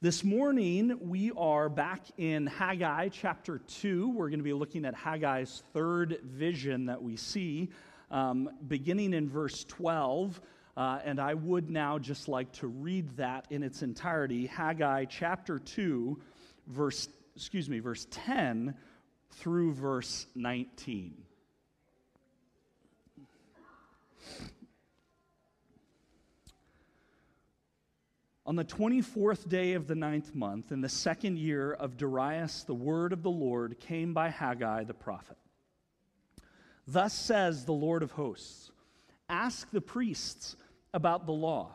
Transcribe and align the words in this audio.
This 0.00 0.22
morning, 0.22 0.96
we 1.00 1.32
are 1.36 1.68
back 1.68 2.02
in 2.18 2.46
Haggai 2.46 3.08
chapter 3.08 3.58
2. 3.58 4.10
We're 4.10 4.28
going 4.28 4.38
to 4.38 4.44
be 4.44 4.52
looking 4.52 4.84
at 4.84 4.94
Haggai's 4.94 5.64
third 5.72 6.20
vision 6.22 6.86
that 6.86 7.02
we 7.02 7.16
see, 7.16 7.70
um, 8.12 8.48
beginning 8.68 9.12
in 9.12 9.28
verse 9.28 9.64
12. 9.64 10.40
Uh, 10.76 11.00
and 11.04 11.18
I 11.18 11.34
would 11.34 11.68
now 11.68 11.98
just 11.98 12.28
like 12.28 12.52
to 12.52 12.68
read 12.68 13.10
that 13.16 13.48
in 13.50 13.64
its 13.64 13.82
entirety 13.82 14.46
Haggai 14.46 15.06
chapter 15.06 15.58
2, 15.58 16.16
verse, 16.68 17.08
excuse 17.34 17.68
me, 17.68 17.80
verse 17.80 18.06
10 18.12 18.76
through 19.32 19.72
verse 19.72 20.28
19. 20.36 21.16
On 28.48 28.56
the 28.56 28.64
24th 28.64 29.46
day 29.46 29.74
of 29.74 29.86
the 29.86 29.94
ninth 29.94 30.34
month, 30.34 30.72
in 30.72 30.80
the 30.80 30.88
second 30.88 31.38
year 31.38 31.74
of 31.74 31.98
Darius, 31.98 32.62
the 32.62 32.72
word 32.72 33.12
of 33.12 33.22
the 33.22 33.30
Lord 33.30 33.78
came 33.78 34.14
by 34.14 34.30
Haggai 34.30 34.84
the 34.84 34.94
prophet. 34.94 35.36
Thus 36.86 37.12
says 37.12 37.66
the 37.66 37.74
Lord 37.74 38.02
of 38.02 38.12
hosts 38.12 38.70
Ask 39.28 39.70
the 39.70 39.82
priests 39.82 40.56
about 40.94 41.26
the 41.26 41.32
law. 41.32 41.74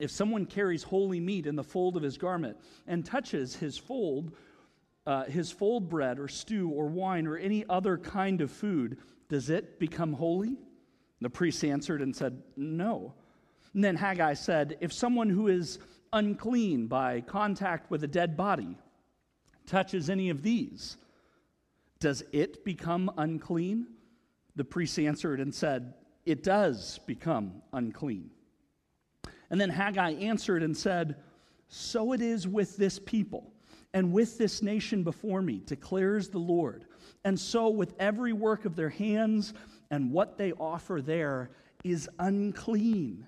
If 0.00 0.10
someone 0.10 0.44
carries 0.44 0.82
holy 0.82 1.20
meat 1.20 1.46
in 1.46 1.54
the 1.54 1.62
fold 1.62 1.96
of 1.96 2.02
his 2.02 2.18
garment 2.18 2.56
and 2.88 3.06
touches 3.06 3.54
his 3.54 3.78
fold, 3.78 4.32
uh, 5.06 5.26
his 5.26 5.52
fold 5.52 5.88
bread 5.88 6.18
or 6.18 6.26
stew 6.26 6.68
or 6.68 6.86
wine 6.86 7.28
or 7.28 7.36
any 7.36 7.64
other 7.68 7.96
kind 7.96 8.40
of 8.40 8.50
food, 8.50 8.98
does 9.28 9.50
it 9.50 9.78
become 9.78 10.14
holy? 10.14 10.56
The 11.20 11.30
priest 11.30 11.62
answered 11.62 12.02
and 12.02 12.16
said, 12.16 12.42
No. 12.56 13.14
And 13.74 13.84
then 13.84 13.96
Haggai 13.96 14.34
said, 14.34 14.76
If 14.80 14.92
someone 14.92 15.30
who 15.30 15.48
is 15.48 15.78
unclean 16.12 16.86
by 16.86 17.20
contact 17.20 17.90
with 17.90 18.02
a 18.04 18.08
dead 18.08 18.36
body 18.36 18.76
touches 19.66 20.10
any 20.10 20.30
of 20.30 20.42
these, 20.42 20.96
does 22.00 22.22
it 22.32 22.64
become 22.64 23.10
unclean? 23.16 23.86
The 24.56 24.64
priest 24.64 24.98
answered 24.98 25.40
and 25.40 25.54
said, 25.54 25.94
It 26.26 26.42
does 26.42 26.98
become 27.06 27.62
unclean. 27.72 28.30
And 29.50 29.60
then 29.60 29.70
Haggai 29.70 30.12
answered 30.12 30.62
and 30.62 30.76
said, 30.76 31.16
So 31.68 32.12
it 32.12 32.20
is 32.20 32.48
with 32.48 32.76
this 32.76 32.98
people 32.98 33.52
and 33.92 34.12
with 34.12 34.38
this 34.38 34.62
nation 34.62 35.02
before 35.02 35.42
me, 35.42 35.62
declares 35.64 36.28
the 36.28 36.38
Lord. 36.38 36.84
And 37.24 37.38
so 37.38 37.68
with 37.68 37.94
every 37.98 38.32
work 38.32 38.64
of 38.64 38.76
their 38.76 38.88
hands 38.88 39.52
and 39.90 40.12
what 40.12 40.38
they 40.38 40.52
offer 40.52 41.02
there 41.02 41.50
is 41.82 42.08
unclean. 42.18 43.26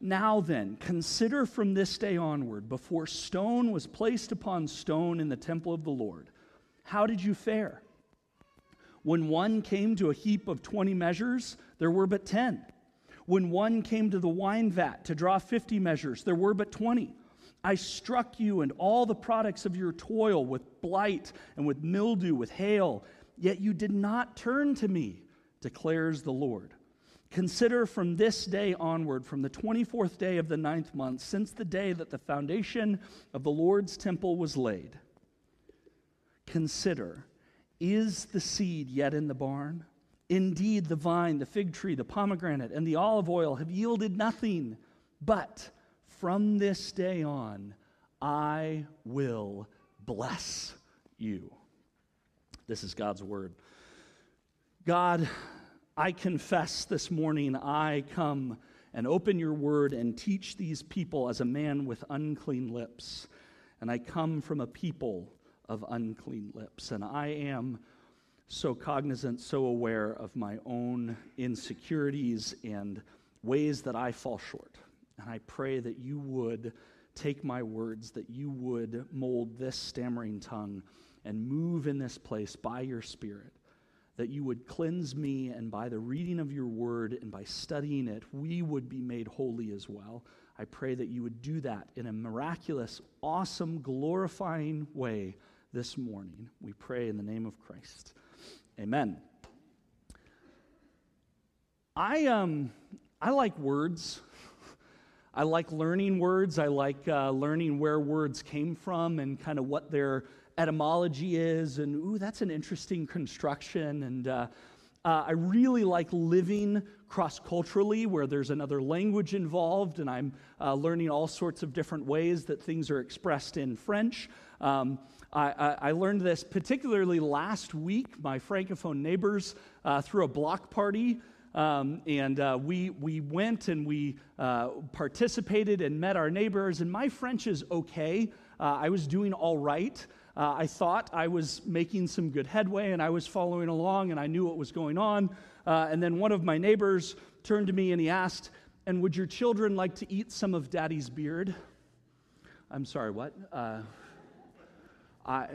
Now 0.00 0.40
then, 0.40 0.76
consider 0.80 1.46
from 1.46 1.74
this 1.74 1.96
day 1.96 2.16
onward, 2.16 2.68
before 2.68 3.06
stone 3.06 3.70
was 3.70 3.86
placed 3.86 4.32
upon 4.32 4.68
stone 4.68 5.20
in 5.20 5.28
the 5.28 5.36
temple 5.36 5.72
of 5.72 5.84
the 5.84 5.90
Lord, 5.90 6.30
how 6.82 7.06
did 7.06 7.22
you 7.22 7.34
fare? 7.34 7.82
When 9.02 9.28
one 9.28 9.62
came 9.62 9.96
to 9.96 10.10
a 10.10 10.14
heap 10.14 10.48
of 10.48 10.62
20 10.62 10.94
measures, 10.94 11.56
there 11.78 11.90
were 11.90 12.06
but 12.06 12.24
10. 12.24 12.64
When 13.26 13.50
one 13.50 13.82
came 13.82 14.10
to 14.10 14.18
the 14.18 14.28
wine 14.28 14.70
vat 14.70 15.04
to 15.06 15.14
draw 15.14 15.38
50 15.38 15.78
measures, 15.78 16.24
there 16.24 16.34
were 16.34 16.54
but 16.54 16.72
20. 16.72 17.14
I 17.62 17.74
struck 17.74 18.38
you 18.38 18.60
and 18.60 18.72
all 18.76 19.06
the 19.06 19.14
products 19.14 19.64
of 19.64 19.76
your 19.76 19.92
toil 19.92 20.44
with 20.44 20.80
blight 20.82 21.32
and 21.56 21.66
with 21.66 21.82
mildew, 21.82 22.34
with 22.34 22.50
hail, 22.50 23.04
yet 23.38 23.60
you 23.60 23.72
did 23.72 23.92
not 23.92 24.36
turn 24.36 24.74
to 24.76 24.88
me, 24.88 25.22
declares 25.62 26.22
the 26.22 26.32
Lord. 26.32 26.74
Consider 27.34 27.84
from 27.84 28.14
this 28.14 28.44
day 28.44 28.74
onward, 28.78 29.26
from 29.26 29.42
the 29.42 29.50
24th 29.50 30.18
day 30.18 30.36
of 30.36 30.46
the 30.46 30.56
ninth 30.56 30.94
month, 30.94 31.20
since 31.20 31.50
the 31.50 31.64
day 31.64 31.92
that 31.92 32.08
the 32.08 32.16
foundation 32.16 33.00
of 33.32 33.42
the 33.42 33.50
Lord's 33.50 33.96
temple 33.96 34.36
was 34.36 34.56
laid. 34.56 34.96
Consider, 36.46 37.26
is 37.80 38.26
the 38.26 38.40
seed 38.40 38.88
yet 38.88 39.14
in 39.14 39.26
the 39.26 39.34
barn? 39.34 39.84
Indeed, 40.28 40.86
the 40.86 40.94
vine, 40.94 41.38
the 41.38 41.44
fig 41.44 41.72
tree, 41.72 41.96
the 41.96 42.04
pomegranate, 42.04 42.70
and 42.70 42.86
the 42.86 42.94
olive 42.94 43.28
oil 43.28 43.56
have 43.56 43.68
yielded 43.68 44.16
nothing. 44.16 44.76
But 45.20 45.68
from 46.06 46.58
this 46.58 46.92
day 46.92 47.24
on, 47.24 47.74
I 48.22 48.86
will 49.04 49.66
bless 50.06 50.72
you. 51.18 51.52
This 52.68 52.84
is 52.84 52.94
God's 52.94 53.24
word. 53.24 53.56
God, 54.86 55.28
I 55.96 56.10
confess 56.10 56.86
this 56.86 57.08
morning, 57.08 57.54
I 57.54 58.02
come 58.14 58.58
and 58.94 59.06
open 59.06 59.38
your 59.38 59.54
word 59.54 59.92
and 59.92 60.18
teach 60.18 60.56
these 60.56 60.82
people 60.82 61.28
as 61.28 61.40
a 61.40 61.44
man 61.44 61.86
with 61.86 62.02
unclean 62.10 62.72
lips. 62.72 63.28
And 63.80 63.88
I 63.88 63.98
come 63.98 64.40
from 64.40 64.60
a 64.60 64.66
people 64.66 65.32
of 65.68 65.84
unclean 65.88 66.50
lips. 66.52 66.90
And 66.90 67.04
I 67.04 67.28
am 67.28 67.78
so 68.48 68.74
cognizant, 68.74 69.40
so 69.40 69.66
aware 69.66 70.10
of 70.14 70.34
my 70.34 70.58
own 70.66 71.16
insecurities 71.38 72.56
and 72.64 73.00
ways 73.44 73.82
that 73.82 73.94
I 73.94 74.10
fall 74.10 74.38
short. 74.38 74.74
And 75.20 75.30
I 75.30 75.38
pray 75.46 75.78
that 75.78 76.00
you 76.00 76.18
would 76.18 76.72
take 77.14 77.44
my 77.44 77.62
words, 77.62 78.10
that 78.12 78.28
you 78.28 78.50
would 78.50 79.06
mold 79.12 79.60
this 79.60 79.76
stammering 79.76 80.40
tongue 80.40 80.82
and 81.24 81.46
move 81.46 81.86
in 81.86 81.98
this 81.98 82.18
place 82.18 82.56
by 82.56 82.80
your 82.80 83.00
Spirit 83.00 83.52
that 84.16 84.28
you 84.28 84.44
would 84.44 84.66
cleanse 84.66 85.16
me, 85.16 85.48
and 85.48 85.70
by 85.70 85.88
the 85.88 85.98
reading 85.98 86.38
of 86.38 86.52
your 86.52 86.66
word 86.66 87.18
and 87.20 87.30
by 87.30 87.44
studying 87.44 88.06
it, 88.06 88.22
we 88.32 88.62
would 88.62 88.88
be 88.88 89.00
made 89.00 89.26
holy 89.26 89.72
as 89.72 89.88
well. 89.88 90.24
I 90.58 90.64
pray 90.64 90.94
that 90.94 91.08
you 91.08 91.22
would 91.24 91.42
do 91.42 91.60
that 91.62 91.88
in 91.96 92.06
a 92.06 92.12
miraculous, 92.12 93.00
awesome, 93.22 93.82
glorifying 93.82 94.86
way 94.94 95.36
this 95.72 95.98
morning. 95.98 96.48
We 96.60 96.72
pray 96.72 97.08
in 97.08 97.16
the 97.16 97.24
name 97.24 97.44
of 97.44 97.58
Christ. 97.58 98.12
Amen. 98.78 99.18
I, 101.96 102.26
um, 102.26 102.72
I 103.20 103.30
like 103.30 103.58
words. 103.58 104.20
I 105.34 105.42
like 105.42 105.72
learning 105.72 106.20
words. 106.20 106.60
I 106.60 106.66
like 106.66 107.08
uh, 107.08 107.30
learning 107.30 107.80
where 107.80 107.98
words 107.98 108.42
came 108.42 108.76
from 108.76 109.18
and 109.18 109.40
kind 109.40 109.58
of 109.58 109.66
what 109.66 109.90
their 109.90 110.24
etymology 110.58 111.36
is, 111.36 111.78
and 111.78 111.96
ooh, 111.96 112.18
that's 112.18 112.42
an 112.42 112.50
interesting 112.50 113.06
construction. 113.06 114.02
And 114.02 114.28
uh, 114.28 114.46
uh, 115.04 115.24
I 115.26 115.32
really 115.32 115.84
like 115.84 116.08
living 116.12 116.82
cross 117.08 117.38
culturally 117.38 118.06
where 118.06 118.26
there's 118.26 118.50
another 118.50 118.82
language 118.82 119.34
involved, 119.34 119.98
and 119.98 120.08
I'm 120.08 120.32
uh, 120.60 120.74
learning 120.74 121.10
all 121.10 121.26
sorts 121.26 121.62
of 121.62 121.72
different 121.72 122.06
ways 122.06 122.44
that 122.46 122.62
things 122.62 122.90
are 122.90 123.00
expressed 123.00 123.56
in 123.56 123.76
French. 123.76 124.28
Um, 124.60 124.98
I, 125.32 125.76
I, 125.80 125.90
learned 125.90 126.20
this 126.20 126.44
particularly 126.44 127.18
last 127.18 127.74
week. 127.74 128.22
My 128.22 128.38
Francophone 128.38 128.98
neighbors 128.98 129.56
uh, 129.84 130.00
threw 130.00 130.24
a 130.24 130.28
block 130.28 130.70
party. 130.70 131.20
Um, 131.54 132.02
and 132.06 132.40
uh, 132.40 132.58
we, 132.60 132.90
we 132.90 133.20
went 133.20 133.68
and 133.68 133.86
we 133.86 134.16
uh, 134.38 134.68
participated 134.92 135.80
and 135.80 136.00
met 136.00 136.16
our 136.16 136.30
neighbors. 136.30 136.80
And 136.80 136.90
my 136.90 137.08
French 137.08 137.46
is 137.46 137.64
okay. 137.70 138.32
Uh, 138.58 138.78
I 138.80 138.88
was 138.88 139.06
doing 139.06 139.32
all 139.32 139.58
right. 139.58 140.04
Uh, 140.36 140.54
I 140.58 140.66
thought 140.66 141.10
I 141.12 141.28
was 141.28 141.62
making 141.64 142.08
some 142.08 142.30
good 142.30 142.46
headway 142.46 142.90
and 142.90 143.00
I 143.00 143.10
was 143.10 143.26
following 143.26 143.68
along 143.68 144.10
and 144.10 144.18
I 144.18 144.26
knew 144.26 144.44
what 144.44 144.56
was 144.56 144.72
going 144.72 144.98
on. 144.98 145.30
Uh, 145.64 145.88
and 145.90 146.02
then 146.02 146.18
one 146.18 146.32
of 146.32 146.42
my 146.42 146.58
neighbors 146.58 147.14
turned 147.44 147.68
to 147.68 147.72
me 147.72 147.92
and 147.92 148.00
he 148.00 148.10
asked, 148.10 148.50
And 148.86 149.00
would 149.02 149.16
your 149.16 149.26
children 149.26 149.76
like 149.76 149.94
to 149.96 150.12
eat 150.12 150.32
some 150.32 150.54
of 150.54 150.70
daddy's 150.70 151.08
beard? 151.08 151.54
I'm 152.68 152.84
sorry, 152.84 153.12
what? 153.12 153.32
Uh, 153.52 153.82
I, 155.24 155.46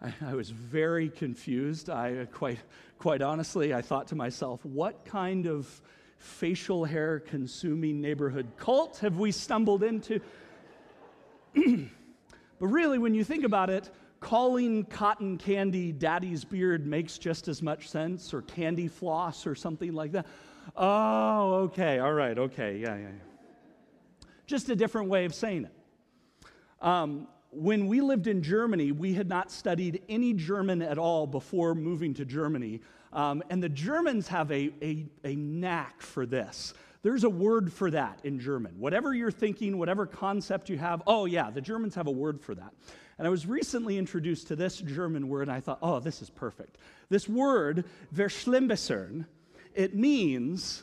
I, 0.00 0.14
I, 0.26 0.34
was 0.34 0.50
very 0.50 1.08
confused. 1.08 1.90
I 1.90 2.26
quite, 2.32 2.58
quite 3.00 3.20
honestly, 3.20 3.74
I 3.74 3.82
thought 3.82 4.06
to 4.08 4.14
myself, 4.14 4.64
what 4.64 5.04
kind 5.04 5.46
of 5.46 5.82
facial 6.18 6.84
hair 6.84 7.18
consuming 7.18 8.00
neighborhood 8.00 8.46
cult 8.56 8.98
have 8.98 9.18
we 9.18 9.32
stumbled 9.32 9.82
into? 9.82 10.20
But 12.62 12.68
really, 12.68 12.98
when 12.98 13.12
you 13.12 13.24
think 13.24 13.42
about 13.42 13.70
it, 13.70 13.90
calling 14.20 14.84
cotton 14.84 15.36
candy 15.36 15.90
daddy's 15.90 16.44
beard 16.44 16.86
makes 16.86 17.18
just 17.18 17.48
as 17.48 17.60
much 17.60 17.88
sense, 17.88 18.32
or 18.32 18.42
candy 18.42 18.86
floss, 18.86 19.48
or 19.48 19.56
something 19.56 19.92
like 19.92 20.12
that. 20.12 20.26
Oh, 20.76 21.54
okay, 21.64 21.98
all 21.98 22.12
right, 22.12 22.38
okay, 22.38 22.78
yeah, 22.78 22.94
yeah. 22.94 23.02
yeah. 23.02 24.26
Just 24.46 24.68
a 24.68 24.76
different 24.76 25.08
way 25.08 25.24
of 25.24 25.34
saying 25.34 25.64
it. 25.64 25.72
Um, 26.80 27.26
when 27.50 27.88
we 27.88 28.00
lived 28.00 28.28
in 28.28 28.44
Germany, 28.44 28.92
we 28.92 29.12
had 29.12 29.28
not 29.28 29.50
studied 29.50 30.00
any 30.08 30.32
German 30.32 30.82
at 30.82 30.98
all 30.98 31.26
before 31.26 31.74
moving 31.74 32.14
to 32.14 32.24
Germany. 32.24 32.80
Um, 33.12 33.42
and 33.50 33.60
the 33.60 33.68
Germans 33.68 34.28
have 34.28 34.52
a, 34.52 34.70
a, 34.80 35.04
a 35.24 35.34
knack 35.34 36.00
for 36.00 36.26
this. 36.26 36.74
There's 37.02 37.24
a 37.24 37.30
word 37.30 37.72
for 37.72 37.90
that 37.90 38.20
in 38.22 38.38
German. 38.38 38.78
Whatever 38.78 39.12
you're 39.12 39.32
thinking, 39.32 39.76
whatever 39.76 40.06
concept 40.06 40.68
you 40.68 40.78
have, 40.78 41.02
oh, 41.06 41.24
yeah, 41.26 41.50
the 41.50 41.60
Germans 41.60 41.96
have 41.96 42.06
a 42.06 42.12
word 42.12 42.40
for 42.40 42.54
that. 42.54 42.72
And 43.18 43.26
I 43.26 43.30
was 43.30 43.44
recently 43.44 43.98
introduced 43.98 44.48
to 44.48 44.56
this 44.56 44.78
German 44.78 45.28
word, 45.28 45.42
and 45.42 45.52
I 45.52 45.60
thought, 45.60 45.78
oh, 45.82 45.98
this 45.98 46.22
is 46.22 46.30
perfect. 46.30 46.78
This 47.08 47.28
word, 47.28 47.84
verschlimmbessern, 48.14 49.26
it 49.74 49.94
means 49.94 50.82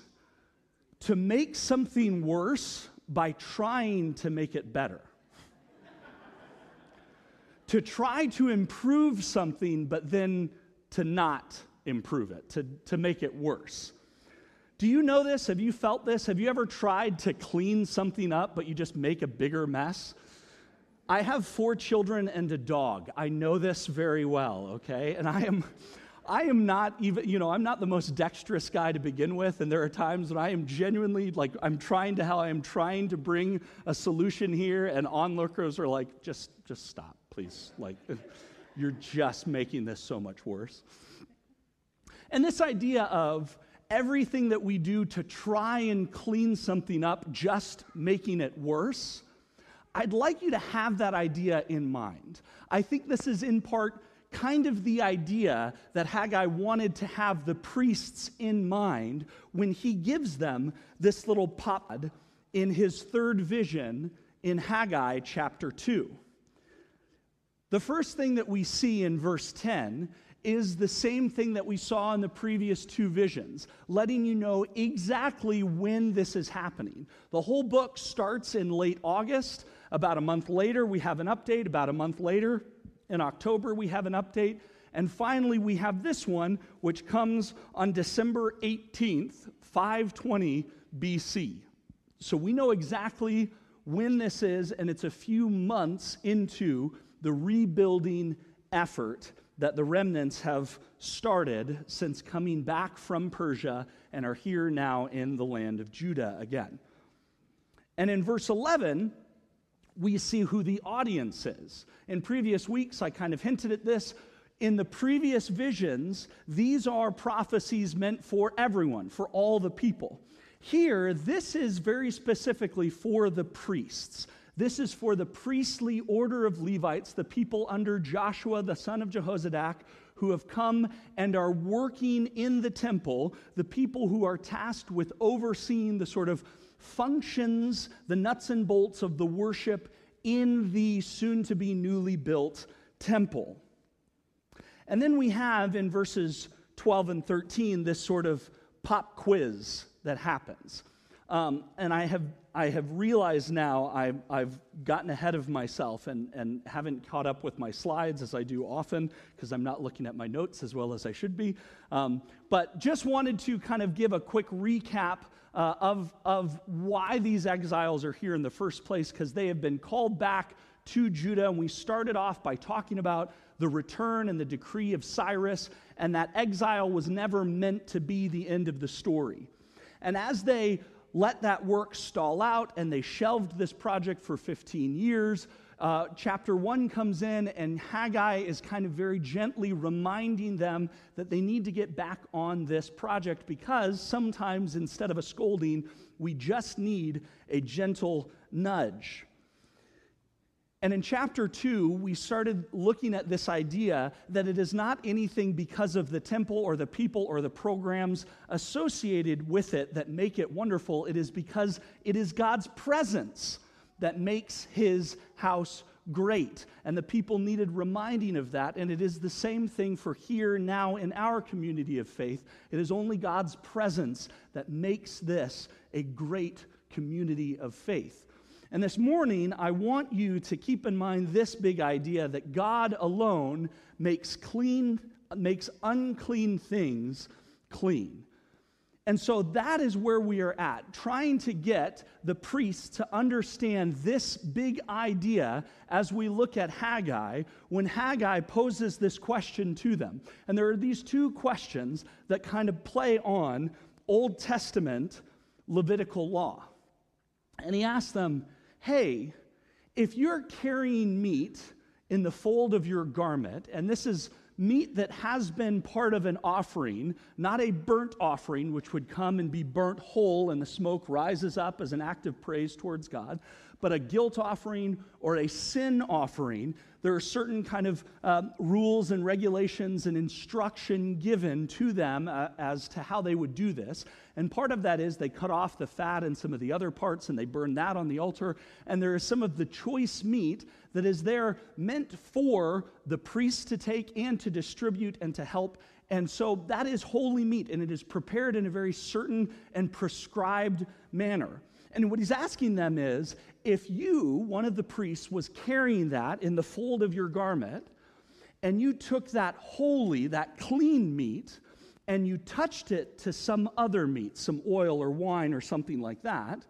to 1.02 1.16
make 1.16 1.56
something 1.56 2.26
worse 2.26 2.90
by 3.08 3.32
trying 3.34 4.14
to 4.16 4.30
make 4.30 4.56
it 4.56 4.74
better. 4.74 5.02
to 7.68 7.82
try 7.82 8.26
to 8.26 8.50
improve 8.50 9.24
something, 9.24 9.86
but 9.86 10.12
then 10.12 10.50
to 10.92 11.04
not 11.04 11.58
improve 11.86 12.32
it, 12.32 12.50
to, 12.50 12.64
to 12.86 12.98
make 12.98 13.24
it 13.24 13.34
worse. 13.34 13.94
Do 14.80 14.88
you 14.88 15.04
know 15.04 15.26
this? 15.26 15.48
Have 15.48 15.60
you 15.60 15.74
felt 15.74 16.06
this? 16.06 16.26
Have 16.28 16.40
you 16.40 16.48
ever 16.48 16.66
tried 16.66 17.20
to 17.20 17.34
clean 17.34 17.86
something 17.86 18.32
up, 18.32 18.56
but 18.56 18.66
you 18.66 18.74
just 18.74 18.96
make 18.96 19.22
a 19.22 19.28
bigger 19.28 19.68
mess? 19.68 20.16
I 21.10 21.22
have 21.22 21.46
four 21.46 21.76
children 21.76 22.30
and 22.30 22.50
a 22.50 22.58
dog. 22.58 23.10
I 23.18 23.28
know 23.28 23.58
this 23.58 23.88
very 23.88 24.24
well, 24.24 24.70
okay? 24.76 25.16
And 25.16 25.28
I 25.28 25.42
am. 25.42 25.66
I 26.26 26.44
am 26.44 26.68
not 26.68 26.94
even, 27.00 27.28
you 27.28 27.40
know, 27.40 27.50
I'm 27.50 27.64
not 27.64 27.80
the 27.80 27.88
most 27.88 28.14
dexterous 28.14 28.70
guy 28.70 28.92
to 28.92 29.00
begin 29.00 29.36
with, 29.36 29.62
and 29.62 29.72
there 29.72 29.82
are 29.82 29.90
times 29.90 30.30
when 30.30 30.38
I 30.38 30.52
am 30.52 30.68
genuinely 30.68 31.32
like, 31.32 31.54
I'm 31.64 31.80
trying 31.80 32.18
to 32.18 32.24
how 32.24 32.38
I 32.38 32.50
am 32.50 32.62
trying 32.62 33.10
to 33.10 33.18
bring 33.18 33.62
a 33.88 33.96
solution 33.96 34.54
here, 34.54 34.86
and 34.86 35.08
onlookers 35.08 35.80
are 35.80 35.88
like, 35.88 36.22
just, 36.22 36.52
just 36.68 36.88
stop, 36.88 37.18
please. 37.32 37.72
Like, 37.80 37.96
you're 38.78 38.92
just 38.92 39.48
making 39.48 39.86
this 39.86 40.00
so 40.00 40.20
much 40.20 40.46
worse. 40.46 40.84
And 42.30 42.46
this 42.46 42.62
idea 42.62 43.06
of 43.06 43.58
everything 43.90 44.50
that 44.50 44.62
we 44.62 44.78
do 44.78 45.06
to 45.06 45.24
try 45.24 45.80
and 45.80 46.12
clean 46.12 46.56
something 46.56 47.04
up, 47.04 47.32
just 47.32 47.84
making 47.96 48.42
it 48.42 48.58
worse, 48.58 49.24
I'd 49.96 50.14
like 50.14 50.42
you 50.42 50.52
to 50.52 50.60
have 50.60 51.00
that 51.00 51.14
idea 51.14 51.64
in 51.70 51.90
mind. 51.90 52.42
I 52.70 52.84
think 52.84 53.08
this 53.08 53.26
is 53.26 53.42
in 53.42 53.62
part 53.62 54.04
kind 54.32 54.68
of 54.68 54.84
the 54.84 55.02
idea 55.02 55.74
that 55.94 56.06
Haggai 56.06 56.46
wanted 56.46 56.96
to 56.96 57.08
have 57.08 57.46
the 57.46 57.56
priests 57.56 58.30
in 58.38 58.70
mind 58.70 59.26
when 59.54 59.72
he 59.72 59.94
gives 59.94 60.38
them 60.38 60.74
this 61.00 61.28
little 61.28 61.48
pod 61.48 62.12
in 62.54 62.70
his 62.70 63.02
third 63.02 63.42
vision 63.42 64.12
in 64.44 64.60
Haggai 64.60 65.20
chapter 65.20 65.72
2. 65.72 66.16
The 67.72 67.80
first 67.80 68.18
thing 68.18 68.36
that 68.36 68.48
we 68.48 68.64
see 68.64 69.04
in 69.04 69.20
verse 69.20 69.52
10 69.54 70.10
is 70.44 70.76
the 70.76 70.88
same 70.88 71.30
thing 71.30 71.54
that 71.54 71.66
we 71.66 71.78
saw 71.78 72.14
in 72.14 72.22
the 72.22 72.30
previous 72.30 72.86
two 72.86 73.10
visions, 73.10 73.68
letting 73.88 74.26
you 74.26 74.36
know 74.36 74.66
exactly 74.76 75.64
when 75.64 76.14
this 76.14 76.36
is 76.36 76.50
happening. 76.50 77.06
The 77.32 77.42
whole 77.42 77.64
book 77.64 77.98
starts 77.98 78.56
in 78.56 78.70
late 78.70 79.00
August. 79.04 79.66
About 79.92 80.18
a 80.18 80.22
month 80.22 80.50
later, 80.50 80.86
we 80.86 81.00
have 81.00 81.20
an 81.20 81.28
update. 81.28 81.66
About 81.66 81.90
a 81.90 81.94
month 81.94 82.20
later, 82.20 82.66
in 83.10 83.22
October, 83.22 83.74
we 83.74 83.88
have 83.88 84.06
an 84.06 84.14
update. 84.14 84.60
And 84.94 85.12
finally, 85.12 85.58
we 85.58 85.76
have 85.78 86.02
this 86.02 86.28
one, 86.28 86.60
which 86.82 87.06
comes 87.06 87.54
on 87.76 87.92
December 87.92 88.56
18th, 88.64 89.50
520 89.62 90.66
BC. 90.98 91.58
So 92.20 92.36
we 92.38 92.54
know 92.54 92.72
exactly 92.72 93.52
when 93.86 94.18
this 94.18 94.44
is, 94.44 94.72
and 94.72 94.90
it's 94.90 95.04
a 95.04 95.12
few 95.12 95.50
months 95.50 96.18
into 96.24 96.96
the 97.22 97.32
rebuilding 97.32 98.36
effort 98.72 99.32
that 99.60 99.76
the 99.76 99.84
remnants 99.84 100.42
have 100.42 100.80
started 100.98 101.84
since 101.88 102.22
coming 102.22 102.64
back 102.64 102.98
from 102.98 103.30
Persia 103.30 103.86
and 104.12 104.26
are 104.26 104.34
here 104.34 104.70
now 104.70 105.06
in 105.08 105.36
the 105.38 105.46
land 105.46 105.80
of 105.80 105.92
Judah 105.92 106.36
again. 106.40 106.80
And 107.98 108.10
in 108.10 108.24
verse 108.24 108.50
11, 108.50 109.12
we 110.00 110.18
see 110.18 110.42
who 110.42 110.64
the 110.64 110.82
audience 110.84 111.46
is. 111.46 111.86
In 112.08 112.22
previous 112.22 112.68
weeks, 112.68 113.02
I 113.02 113.10
kind 113.10 113.34
of 113.34 113.42
hinted 113.42 113.72
at 113.72 113.86
this. 113.86 114.14
In 114.62 114.78
the 114.78 114.86
previous 114.86 115.50
visions, 115.50 116.30
these 116.48 116.88
are 116.88 117.12
prophecies 117.12 117.96
meant 117.96 118.24
for 118.24 118.54
everyone, 118.58 119.10
for 119.10 119.28
all 119.30 119.60
the 119.60 119.70
people. 119.70 120.22
Here, 120.62 121.14
this 121.14 121.56
is 121.56 121.78
very 121.78 122.12
specifically 122.12 122.90
for 122.90 123.30
the 123.30 123.46
priests. 123.46 124.28
This 124.60 124.78
is 124.78 124.94
for 124.94 125.16
the 125.16 125.26
priestly 125.26 126.02
order 126.02 126.46
of 126.46 126.62
Levites, 126.62 127.14
the 127.14 127.24
people 127.24 127.66
under 127.70 127.98
Joshua, 127.98 128.62
the 128.62 128.76
son 128.76 129.02
of 129.02 129.10
Jehozadak, 129.10 129.76
who 130.16 130.32
have 130.32 130.50
come 130.50 130.90
and 131.16 131.34
are 131.38 131.54
working 131.54 132.28
in 132.36 132.60
the 132.60 132.70
temple, 132.70 133.36
the 133.56 133.64
people 133.64 134.10
who 134.10 134.26
are 134.26 134.38
tasked 134.38 134.92
with 134.92 135.14
overseeing 135.22 135.98
the 135.98 136.06
sort 136.06 136.28
of 136.28 136.44
functions, 136.78 137.88
the 138.10 138.18
nuts 138.18 138.50
and 138.50 138.68
bolts 138.68 139.02
of 139.02 139.18
the 139.18 139.26
worship 139.26 139.96
in 140.26 140.74
the 140.74 141.00
soon 141.00 141.42
to 141.44 141.56
be 141.56 141.74
newly 141.74 142.18
built 142.18 142.66
temple. 143.00 143.56
And 144.90 145.02
then 145.02 145.18
we 145.18 145.30
have 145.30 145.78
in 145.78 145.90
verses 145.90 146.50
12 146.76 147.10
and 147.12 147.26
13 147.26 147.86
this 147.86 148.02
sort 148.02 148.26
of 148.26 148.50
pop 148.84 149.16
quiz 149.16 149.86
that 150.04 150.18
happens. 150.18 150.84
Um, 151.30 151.64
and 151.78 151.94
I 151.94 152.08
have, 152.08 152.24
I 152.54 152.70
have 152.70 152.86
realized 152.92 153.52
now 153.52 153.92
I, 153.94 154.14
I've 154.30 154.60
gotten 154.84 155.10
ahead 155.12 155.36
of 155.36 155.50
myself 155.50 156.08
and, 156.08 156.30
and 156.34 156.62
haven't 156.66 157.08
caught 157.08 157.28
up 157.28 157.44
with 157.44 157.60
my 157.60 157.70
slides 157.70 158.22
as 158.22 158.34
I 158.34 158.44
do 158.44 158.64
often 158.64 159.12
because 159.36 159.52
I'm 159.52 159.64
not 159.64 159.84
looking 159.84 160.08
at 160.08 160.16
my 160.16 160.26
notes 160.26 160.64
as 160.64 160.74
well 160.74 160.94
as 160.94 161.06
I 161.06 161.12
should 161.12 161.38
be. 161.38 161.56
Um, 161.92 162.24
but 162.50 162.80
just 162.80 163.06
wanted 163.06 163.38
to 163.40 163.60
kind 163.60 163.84
of 163.84 163.94
give 163.94 164.14
a 164.14 164.20
quick 164.20 164.50
recap 164.50 165.20
uh, 165.54 165.76
of, 165.80 166.14
of 166.26 166.60
why 166.66 167.20
these 167.20 167.46
exiles 167.46 168.04
are 168.04 168.14
here 168.14 168.34
in 168.34 168.42
the 168.42 168.50
first 168.50 168.84
place 168.84 169.12
because 169.12 169.32
they 169.32 169.48
have 169.48 169.62
been 169.62 169.78
called 169.78 170.18
back 170.18 170.56
to 170.86 171.10
Judah. 171.10 171.50
And 171.50 171.58
we 171.58 171.68
started 171.68 172.16
off 172.16 172.42
by 172.42 172.56
talking 172.56 172.98
about 172.98 173.34
the 173.60 173.68
return 173.68 174.30
and 174.30 174.40
the 174.40 174.46
decree 174.46 174.94
of 174.94 175.04
Cyrus, 175.04 175.70
and 175.98 176.16
that 176.16 176.32
exile 176.34 176.90
was 176.90 177.10
never 177.10 177.44
meant 177.44 177.86
to 177.88 178.00
be 178.00 178.28
the 178.28 178.48
end 178.48 178.68
of 178.68 178.80
the 178.80 178.88
story. 178.88 179.48
And 180.02 180.16
as 180.16 180.44
they 180.44 180.80
let 181.14 181.42
that 181.42 181.66
work 181.66 181.96
stall 181.96 182.42
out 182.42 182.72
and 182.78 182.92
they 182.92 183.02
shelved 183.02 183.58
this 183.58 183.74
project 183.74 184.24
for 184.24 184.38
15 184.38 184.96
years. 184.96 185.48
Uh, 185.80 186.08
chapter 186.14 186.58
1 186.58 186.90
comes 186.90 187.22
in, 187.22 187.48
and 187.50 187.80
Haggai 187.80 188.38
is 188.38 188.60
kind 188.60 188.86
of 188.86 188.92
very 188.92 189.18
gently 189.18 189.72
reminding 189.72 190.58
them 190.58 190.90
that 191.16 191.30
they 191.30 191.40
need 191.40 191.64
to 191.66 191.72
get 191.72 191.96
back 191.96 192.20
on 192.34 192.66
this 192.66 192.90
project 192.90 193.46
because 193.46 194.02
sometimes 194.02 194.76
instead 194.76 195.10
of 195.10 195.18
a 195.18 195.22
scolding, 195.22 195.86
we 196.18 196.34
just 196.34 196.78
need 196.78 197.22
a 197.50 197.62
gentle 197.62 198.30
nudge. 198.52 199.26
And 200.82 200.94
in 200.94 201.02
chapter 201.02 201.48
two, 201.50 201.90
we 201.90 202.14
started 202.14 202.64
looking 202.72 203.14
at 203.14 203.28
this 203.28 203.50
idea 203.50 204.14
that 204.30 204.48
it 204.48 204.58
is 204.58 204.74
not 204.74 204.98
anything 205.04 205.52
because 205.52 205.98
of 205.98 206.10
the 206.10 206.22
temple 206.22 206.58
or 206.58 206.78
the 206.78 206.88
people 206.88 207.26
or 207.26 207.42
the 207.42 207.50
programs 207.50 208.26
associated 208.48 209.48
with 209.50 209.74
it 209.74 209.94
that 209.94 210.08
make 210.08 210.40
it 210.40 210.50
wonderful. 210.50 211.06
It 211.06 211.18
is 211.18 211.30
because 211.32 211.82
it 212.06 212.16
is 212.16 212.32
God's 212.32 212.68
presence 212.68 213.60
that 214.00 214.22
makes 214.22 214.70
his 214.72 215.18
house 215.36 215.84
great. 216.14 216.66
And 216.86 216.98
the 216.98 217.04
people 217.04 217.40
needed 217.40 217.72
reminding 217.72 218.38
of 218.38 218.54
that. 218.54 218.78
And 218.78 218.90
it 218.90 219.02
is 219.02 219.20
the 219.20 219.30
same 219.30 219.68
thing 219.68 219.98
for 219.98 220.14
here 220.14 220.58
now 220.58 220.96
in 220.96 221.12
our 221.12 221.42
community 221.42 222.00
of 222.00 222.08
faith. 222.08 222.46
It 222.72 222.80
is 222.80 222.90
only 222.90 223.18
God's 223.18 223.58
presence 223.58 224.30
that 224.54 224.70
makes 224.70 225.20
this 225.20 225.68
a 225.94 226.04
great 226.04 226.66
community 226.90 227.60
of 227.60 227.76
faith. 227.76 228.26
And 228.72 228.84
this 228.84 229.00
morning, 229.00 229.52
I 229.58 229.72
want 229.72 230.14
you 230.14 230.40
to 230.42 230.56
keep 230.56 230.86
in 230.86 230.96
mind 230.96 231.30
this 231.30 231.56
big 231.56 231.80
idea 231.80 232.28
that 232.28 232.52
God 232.52 232.96
alone 233.00 233.70
makes 233.98 234.36
clean, 234.36 235.00
makes 235.36 235.72
unclean 235.82 236.60
things 236.60 237.30
clean. 237.72 238.24
And 239.08 239.20
so 239.20 239.42
that 239.42 239.82
is 239.82 239.98
where 239.98 240.20
we 240.20 240.40
are 240.42 240.54
at, 240.60 240.94
trying 240.94 241.40
to 241.40 241.52
get 241.52 242.04
the 242.24 242.36
priests 242.36 242.90
to 242.98 243.08
understand 243.12 243.96
this 244.04 244.38
big 244.38 244.80
idea 244.88 245.64
as 245.90 246.14
we 246.14 246.30
look 246.30 246.58
at 246.58 246.70
Haggai, 246.70 247.42
when 247.70 247.88
Haggai 247.88 248.42
poses 248.42 249.00
this 249.00 249.18
question 249.18 249.74
to 249.76 249.96
them. 249.96 250.22
And 250.48 250.56
there 250.56 250.70
are 250.70 250.78
these 250.78 251.02
two 251.02 251.32
questions 251.32 252.06
that 252.28 252.44
kind 252.44 252.70
of 252.70 252.84
play 252.84 253.18
on 253.20 253.72
Old 254.08 254.38
Testament 254.38 255.22
Levitical 255.68 256.30
law. 256.30 256.66
And 257.64 257.74
he 257.74 257.84
asks 257.84 258.12
them, 258.12 258.46
hey, 258.80 259.34
if 259.96 260.16
you're 260.16 260.44
carrying 260.44 261.22
meat 261.22 261.60
in 262.10 262.24
the 262.24 262.32
fold 262.32 262.74
of 262.74 262.88
your 262.88 263.06
garment, 263.06 263.68
and 263.72 263.90
this 263.90 264.06
is 264.06 264.30
meat 264.58 264.96
that 264.96 265.10
has 265.12 265.50
been 265.50 265.82
part 265.82 266.14
of 266.14 266.26
an 266.26 266.38
offering, 266.44 267.16
not 267.38 267.62
a 267.62 267.72
burnt 267.72 268.16
offering, 268.20 268.74
which 268.74 268.92
would 268.94 269.08
come 269.08 269.40
and 269.40 269.52
be 269.52 269.64
burnt 269.64 270.00
whole 270.00 270.52
and 270.52 270.62
the 270.62 270.66
smoke 270.66 271.06
rises 271.08 271.58
up 271.58 271.80
as 271.80 271.94
an 271.94 272.02
act 272.02 272.26
of 272.26 272.40
praise 272.42 272.76
towards 272.76 273.08
God, 273.08 273.40
but 273.82 273.92
a 273.92 274.00
guilt 274.00 274.38
offering 274.38 274.98
or 275.22 275.38
a 275.38 275.48
sin 275.48 276.02
offering, 276.02 276.76
there 277.02 277.14
are 277.14 277.22
certain 277.22 277.64
kind 277.64 277.88
of 277.88 278.04
um, 278.24 278.52
rules 278.60 279.12
and 279.12 279.26
regulations 279.26 280.06
and 280.06 280.18
instruction 280.18 281.16
given 281.16 281.68
to 281.68 281.94
them 281.94 282.28
uh, 282.28 282.50
as 282.58 282.90
to 282.90 283.02
how 283.02 283.22
they 283.22 283.36
would 283.36 283.56
do 283.56 283.72
this. 283.72 284.04
And 284.36 284.52
part 284.52 284.72
of 284.72 284.82
that 284.84 285.00
is 285.00 285.16
they 285.16 285.30
cut 285.30 285.50
off 285.50 285.78
the 285.78 285.88
fat 285.88 286.24
and 286.24 286.38
some 286.38 286.54
of 286.54 286.60
the 286.60 286.74
other 286.74 286.92
parts 286.92 287.30
and 287.30 287.40
they 287.40 287.46
burn 287.46 287.74
that 287.76 287.96
on 287.96 288.10
the 288.10 288.20
altar. 288.20 288.58
And 288.86 289.02
there 289.02 289.16
is 289.16 289.24
some 289.24 289.44
of 289.44 289.56
the 289.56 289.66
choice 289.66 290.24
meat 290.24 290.66
that 290.94 291.06
is 291.06 291.24
there 291.24 291.58
meant 291.78 292.18
for 292.20 292.86
the 293.06 293.18
priests 293.18 293.64
to 293.66 293.78
take 293.78 294.18
and 294.18 294.40
to 294.42 294.50
distribute 294.50 295.18
and 295.22 295.34
to 295.36 295.46
help. 295.46 295.78
And 296.10 296.30
so 296.30 296.64
that 296.68 296.88
is 296.88 297.04
holy 297.04 297.46
meat 297.46 297.70
and 297.70 297.82
it 297.82 297.92
is 297.92 298.04
prepared 298.04 298.56
in 298.56 298.66
a 298.66 298.70
very 298.70 298.94
certain 298.94 299.54
and 299.74 299.92
prescribed 299.92 300.86
manner. 301.12 301.62
And 301.92 302.10
what 302.10 302.20
he's 302.20 302.32
asking 302.32 302.76
them 302.76 302.98
is 302.98 303.36
if 303.64 303.90
you, 303.90 304.26
one 304.48 304.66
of 304.66 304.76
the 304.76 304.84
priests, 304.84 305.32
was 305.32 305.50
carrying 305.50 306.10
that 306.10 306.42
in 306.42 306.56
the 306.56 306.64
fold 306.64 307.04
of 307.04 307.14
your 307.14 307.28
garment, 307.28 307.88
and 308.64 308.82
you 308.82 308.94
took 308.94 309.30
that 309.32 309.56
holy, 309.58 310.28
that 310.28 310.58
clean 310.58 311.16
meat, 311.16 311.60
and 312.08 312.28
you 312.28 312.38
touched 312.40 312.92
it 312.92 313.18
to 313.20 313.32
some 313.32 313.70
other 313.78 314.08
meat, 314.08 314.38
some 314.38 314.62
oil 314.68 315.02
or 315.02 315.12
wine 315.12 315.54
or 315.54 315.62
something 315.62 316.02
like 316.02 316.22
that, 316.24 316.66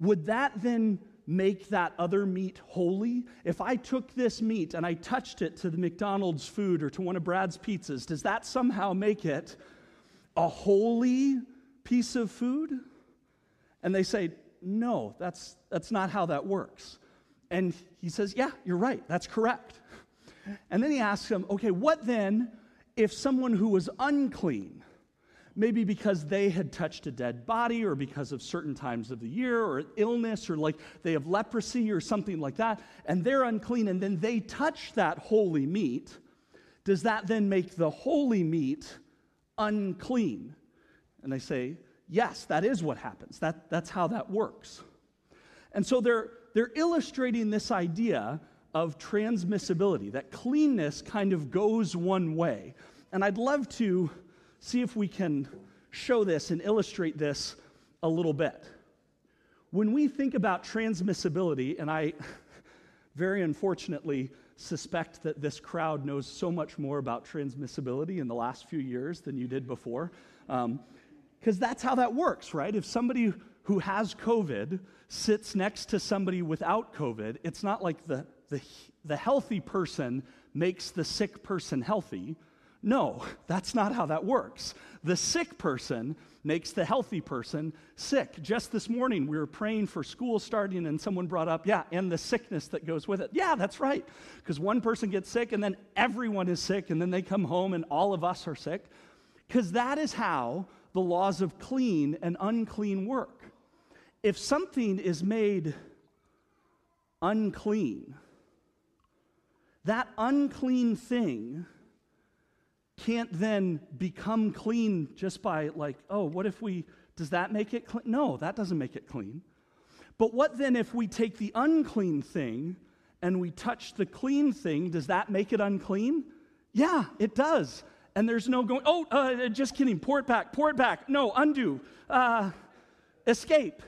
would 0.00 0.26
that 0.26 0.52
then 0.62 0.98
make 1.26 1.68
that 1.68 1.92
other 1.98 2.26
meat 2.26 2.60
holy? 2.66 3.24
If 3.44 3.60
I 3.60 3.76
took 3.76 4.14
this 4.14 4.42
meat 4.42 4.74
and 4.74 4.84
I 4.84 4.94
touched 4.94 5.42
it 5.42 5.56
to 5.58 5.70
the 5.70 5.78
McDonald's 5.78 6.48
food 6.48 6.82
or 6.82 6.90
to 6.90 7.02
one 7.02 7.16
of 7.16 7.22
Brad's 7.22 7.56
pizzas, 7.56 8.06
does 8.06 8.22
that 8.22 8.44
somehow 8.44 8.92
make 8.92 9.24
it 9.24 9.56
a 10.36 10.48
holy 10.48 11.40
piece 11.84 12.16
of 12.16 12.30
food? 12.30 12.80
And 13.82 13.94
they 13.94 14.02
say, 14.02 14.30
no, 14.62 15.14
that's, 15.18 15.56
that's 15.70 15.90
not 15.90 16.10
how 16.10 16.26
that 16.26 16.46
works. 16.46 16.98
And 17.50 17.74
he 18.00 18.08
says, 18.08 18.34
yeah, 18.36 18.50
you're 18.64 18.76
right, 18.76 19.02
that's 19.08 19.26
correct. 19.26 19.80
And 20.70 20.82
then 20.82 20.90
he 20.90 20.98
asks 20.98 21.30
him, 21.30 21.46
okay, 21.50 21.70
what 21.70 22.06
then 22.06 22.50
if 22.96 23.12
someone 23.12 23.52
who 23.54 23.68
was 23.68 23.88
unclean, 23.98 24.82
maybe 25.54 25.84
because 25.84 26.26
they 26.26 26.48
had 26.48 26.72
touched 26.72 27.06
a 27.06 27.10
dead 27.10 27.44
body 27.44 27.84
or 27.84 27.94
because 27.94 28.32
of 28.32 28.42
certain 28.42 28.74
times 28.74 29.10
of 29.10 29.20
the 29.20 29.28
year 29.28 29.62
or 29.62 29.84
illness 29.96 30.48
or 30.48 30.56
like 30.56 30.76
they 31.02 31.12
have 31.12 31.26
leprosy 31.26 31.90
or 31.90 32.00
something 32.00 32.40
like 32.40 32.56
that, 32.56 32.80
and 33.06 33.22
they're 33.22 33.44
unclean 33.44 33.88
and 33.88 34.00
then 34.00 34.18
they 34.18 34.40
touch 34.40 34.92
that 34.94 35.18
holy 35.18 35.66
meat, 35.66 36.16
does 36.84 37.02
that 37.02 37.26
then 37.26 37.48
make 37.48 37.76
the 37.76 37.90
holy 37.90 38.42
meat 38.42 38.98
unclean? 39.58 40.54
And 41.22 41.32
they 41.32 41.38
say, 41.38 41.76
yes, 42.12 42.44
that 42.44 42.64
is 42.64 42.82
what 42.82 42.98
happens. 42.98 43.38
That, 43.38 43.70
that's 43.70 43.88
how 43.88 44.06
that 44.08 44.30
works. 44.30 44.82
And 45.72 45.84
so 45.84 46.00
they're, 46.00 46.30
they're 46.54 46.70
illustrating 46.76 47.48
this 47.50 47.70
idea 47.70 48.38
of 48.74 48.98
transmissibility, 48.98 50.12
that 50.12 50.30
cleanness 50.30 51.02
kind 51.02 51.32
of 51.32 51.50
goes 51.50 51.96
one 51.96 52.36
way. 52.36 52.74
And 53.12 53.24
I'd 53.24 53.38
love 53.38 53.68
to 53.70 54.10
see 54.60 54.82
if 54.82 54.94
we 54.94 55.08
can 55.08 55.48
show 55.90 56.24
this 56.24 56.50
and 56.50 56.60
illustrate 56.62 57.18
this 57.18 57.56
a 58.02 58.08
little 58.08 58.32
bit. 58.32 58.62
When 59.70 59.92
we 59.92 60.08
think 60.08 60.34
about 60.34 60.64
transmissibility, 60.64 61.78
and 61.78 61.90
I 61.90 62.12
very 63.14 63.42
unfortunately 63.42 64.30
suspect 64.56 65.22
that 65.22 65.40
this 65.40 65.58
crowd 65.60 66.04
knows 66.04 66.26
so 66.26 66.52
much 66.52 66.78
more 66.78 66.98
about 66.98 67.26
transmissibility 67.26 68.18
in 68.18 68.28
the 68.28 68.34
last 68.34 68.68
few 68.68 68.78
years 68.78 69.20
than 69.20 69.36
you 69.36 69.46
did 69.46 69.66
before, 69.66 70.12
um, 70.48 70.80
because 71.42 71.58
that's 71.58 71.82
how 71.82 71.96
that 71.96 72.14
works, 72.14 72.54
right? 72.54 72.72
If 72.72 72.84
somebody 72.84 73.34
who 73.64 73.80
has 73.80 74.14
COVID 74.14 74.78
sits 75.08 75.56
next 75.56 75.86
to 75.86 75.98
somebody 75.98 76.40
without 76.40 76.94
COVID, 76.94 77.38
it's 77.42 77.64
not 77.64 77.82
like 77.82 78.06
the, 78.06 78.24
the, 78.48 78.60
the 79.04 79.16
healthy 79.16 79.58
person 79.58 80.22
makes 80.54 80.90
the 80.90 81.02
sick 81.02 81.42
person 81.42 81.82
healthy. 81.82 82.36
No, 82.80 83.24
that's 83.48 83.74
not 83.74 83.92
how 83.92 84.06
that 84.06 84.24
works. 84.24 84.74
The 85.02 85.16
sick 85.16 85.58
person 85.58 86.14
makes 86.44 86.70
the 86.70 86.84
healthy 86.84 87.20
person 87.20 87.72
sick. 87.96 88.40
Just 88.40 88.70
this 88.70 88.88
morning, 88.88 89.26
we 89.26 89.36
were 89.36 89.46
praying 89.48 89.88
for 89.88 90.04
school 90.04 90.38
starting, 90.38 90.86
and 90.86 91.00
someone 91.00 91.26
brought 91.26 91.48
up, 91.48 91.66
yeah, 91.66 91.82
and 91.90 92.10
the 92.10 92.18
sickness 92.18 92.68
that 92.68 92.86
goes 92.86 93.08
with 93.08 93.20
it. 93.20 93.30
Yeah, 93.32 93.56
that's 93.56 93.80
right. 93.80 94.06
Because 94.36 94.60
one 94.60 94.80
person 94.80 95.10
gets 95.10 95.28
sick, 95.28 95.50
and 95.50 95.62
then 95.62 95.76
everyone 95.96 96.46
is 96.46 96.60
sick, 96.60 96.90
and 96.90 97.02
then 97.02 97.10
they 97.10 97.22
come 97.22 97.42
home, 97.42 97.74
and 97.74 97.84
all 97.90 98.14
of 98.14 98.22
us 98.22 98.46
are 98.46 98.54
sick. 98.54 98.84
Because 99.48 99.72
that 99.72 99.98
is 99.98 100.12
how 100.12 100.66
the 100.92 101.00
laws 101.00 101.40
of 101.40 101.58
clean 101.58 102.18
and 102.22 102.36
unclean 102.40 103.06
work. 103.06 103.44
If 104.22 104.38
something 104.38 104.98
is 104.98 105.22
made 105.22 105.74
unclean, 107.20 108.14
that 109.84 110.08
unclean 110.16 110.96
thing 110.96 111.66
can't 112.98 113.30
then 113.32 113.80
become 113.98 114.52
clean 114.52 115.08
just 115.16 115.42
by, 115.42 115.70
like, 115.74 115.96
oh, 116.08 116.24
what 116.24 116.46
if 116.46 116.62
we, 116.62 116.84
does 117.16 117.30
that 117.30 117.52
make 117.52 117.74
it 117.74 117.86
clean? 117.86 118.04
No, 118.06 118.36
that 118.36 118.54
doesn't 118.54 118.78
make 118.78 118.94
it 118.94 119.08
clean. 119.08 119.42
But 120.18 120.34
what 120.34 120.56
then 120.56 120.76
if 120.76 120.94
we 120.94 121.08
take 121.08 121.38
the 121.38 121.50
unclean 121.54 122.22
thing 122.22 122.76
and 123.22 123.40
we 123.40 123.50
touch 123.50 123.94
the 123.94 124.06
clean 124.06 124.52
thing? 124.52 124.90
Does 124.90 125.08
that 125.08 125.30
make 125.30 125.52
it 125.52 125.60
unclean? 125.60 126.24
Yeah, 126.72 127.06
it 127.18 127.34
does. 127.34 127.82
And 128.14 128.28
there's 128.28 128.48
no 128.48 128.62
going, 128.62 128.82
oh, 128.84 129.06
uh, 129.10 129.48
just 129.48 129.74
kidding, 129.74 129.98
pour 129.98 130.18
it 130.18 130.26
back, 130.26 130.52
pour 130.52 130.70
it 130.70 130.76
back. 130.76 131.08
No, 131.08 131.32
undo, 131.32 131.80
uh, 132.10 132.50
escape. 133.26 133.82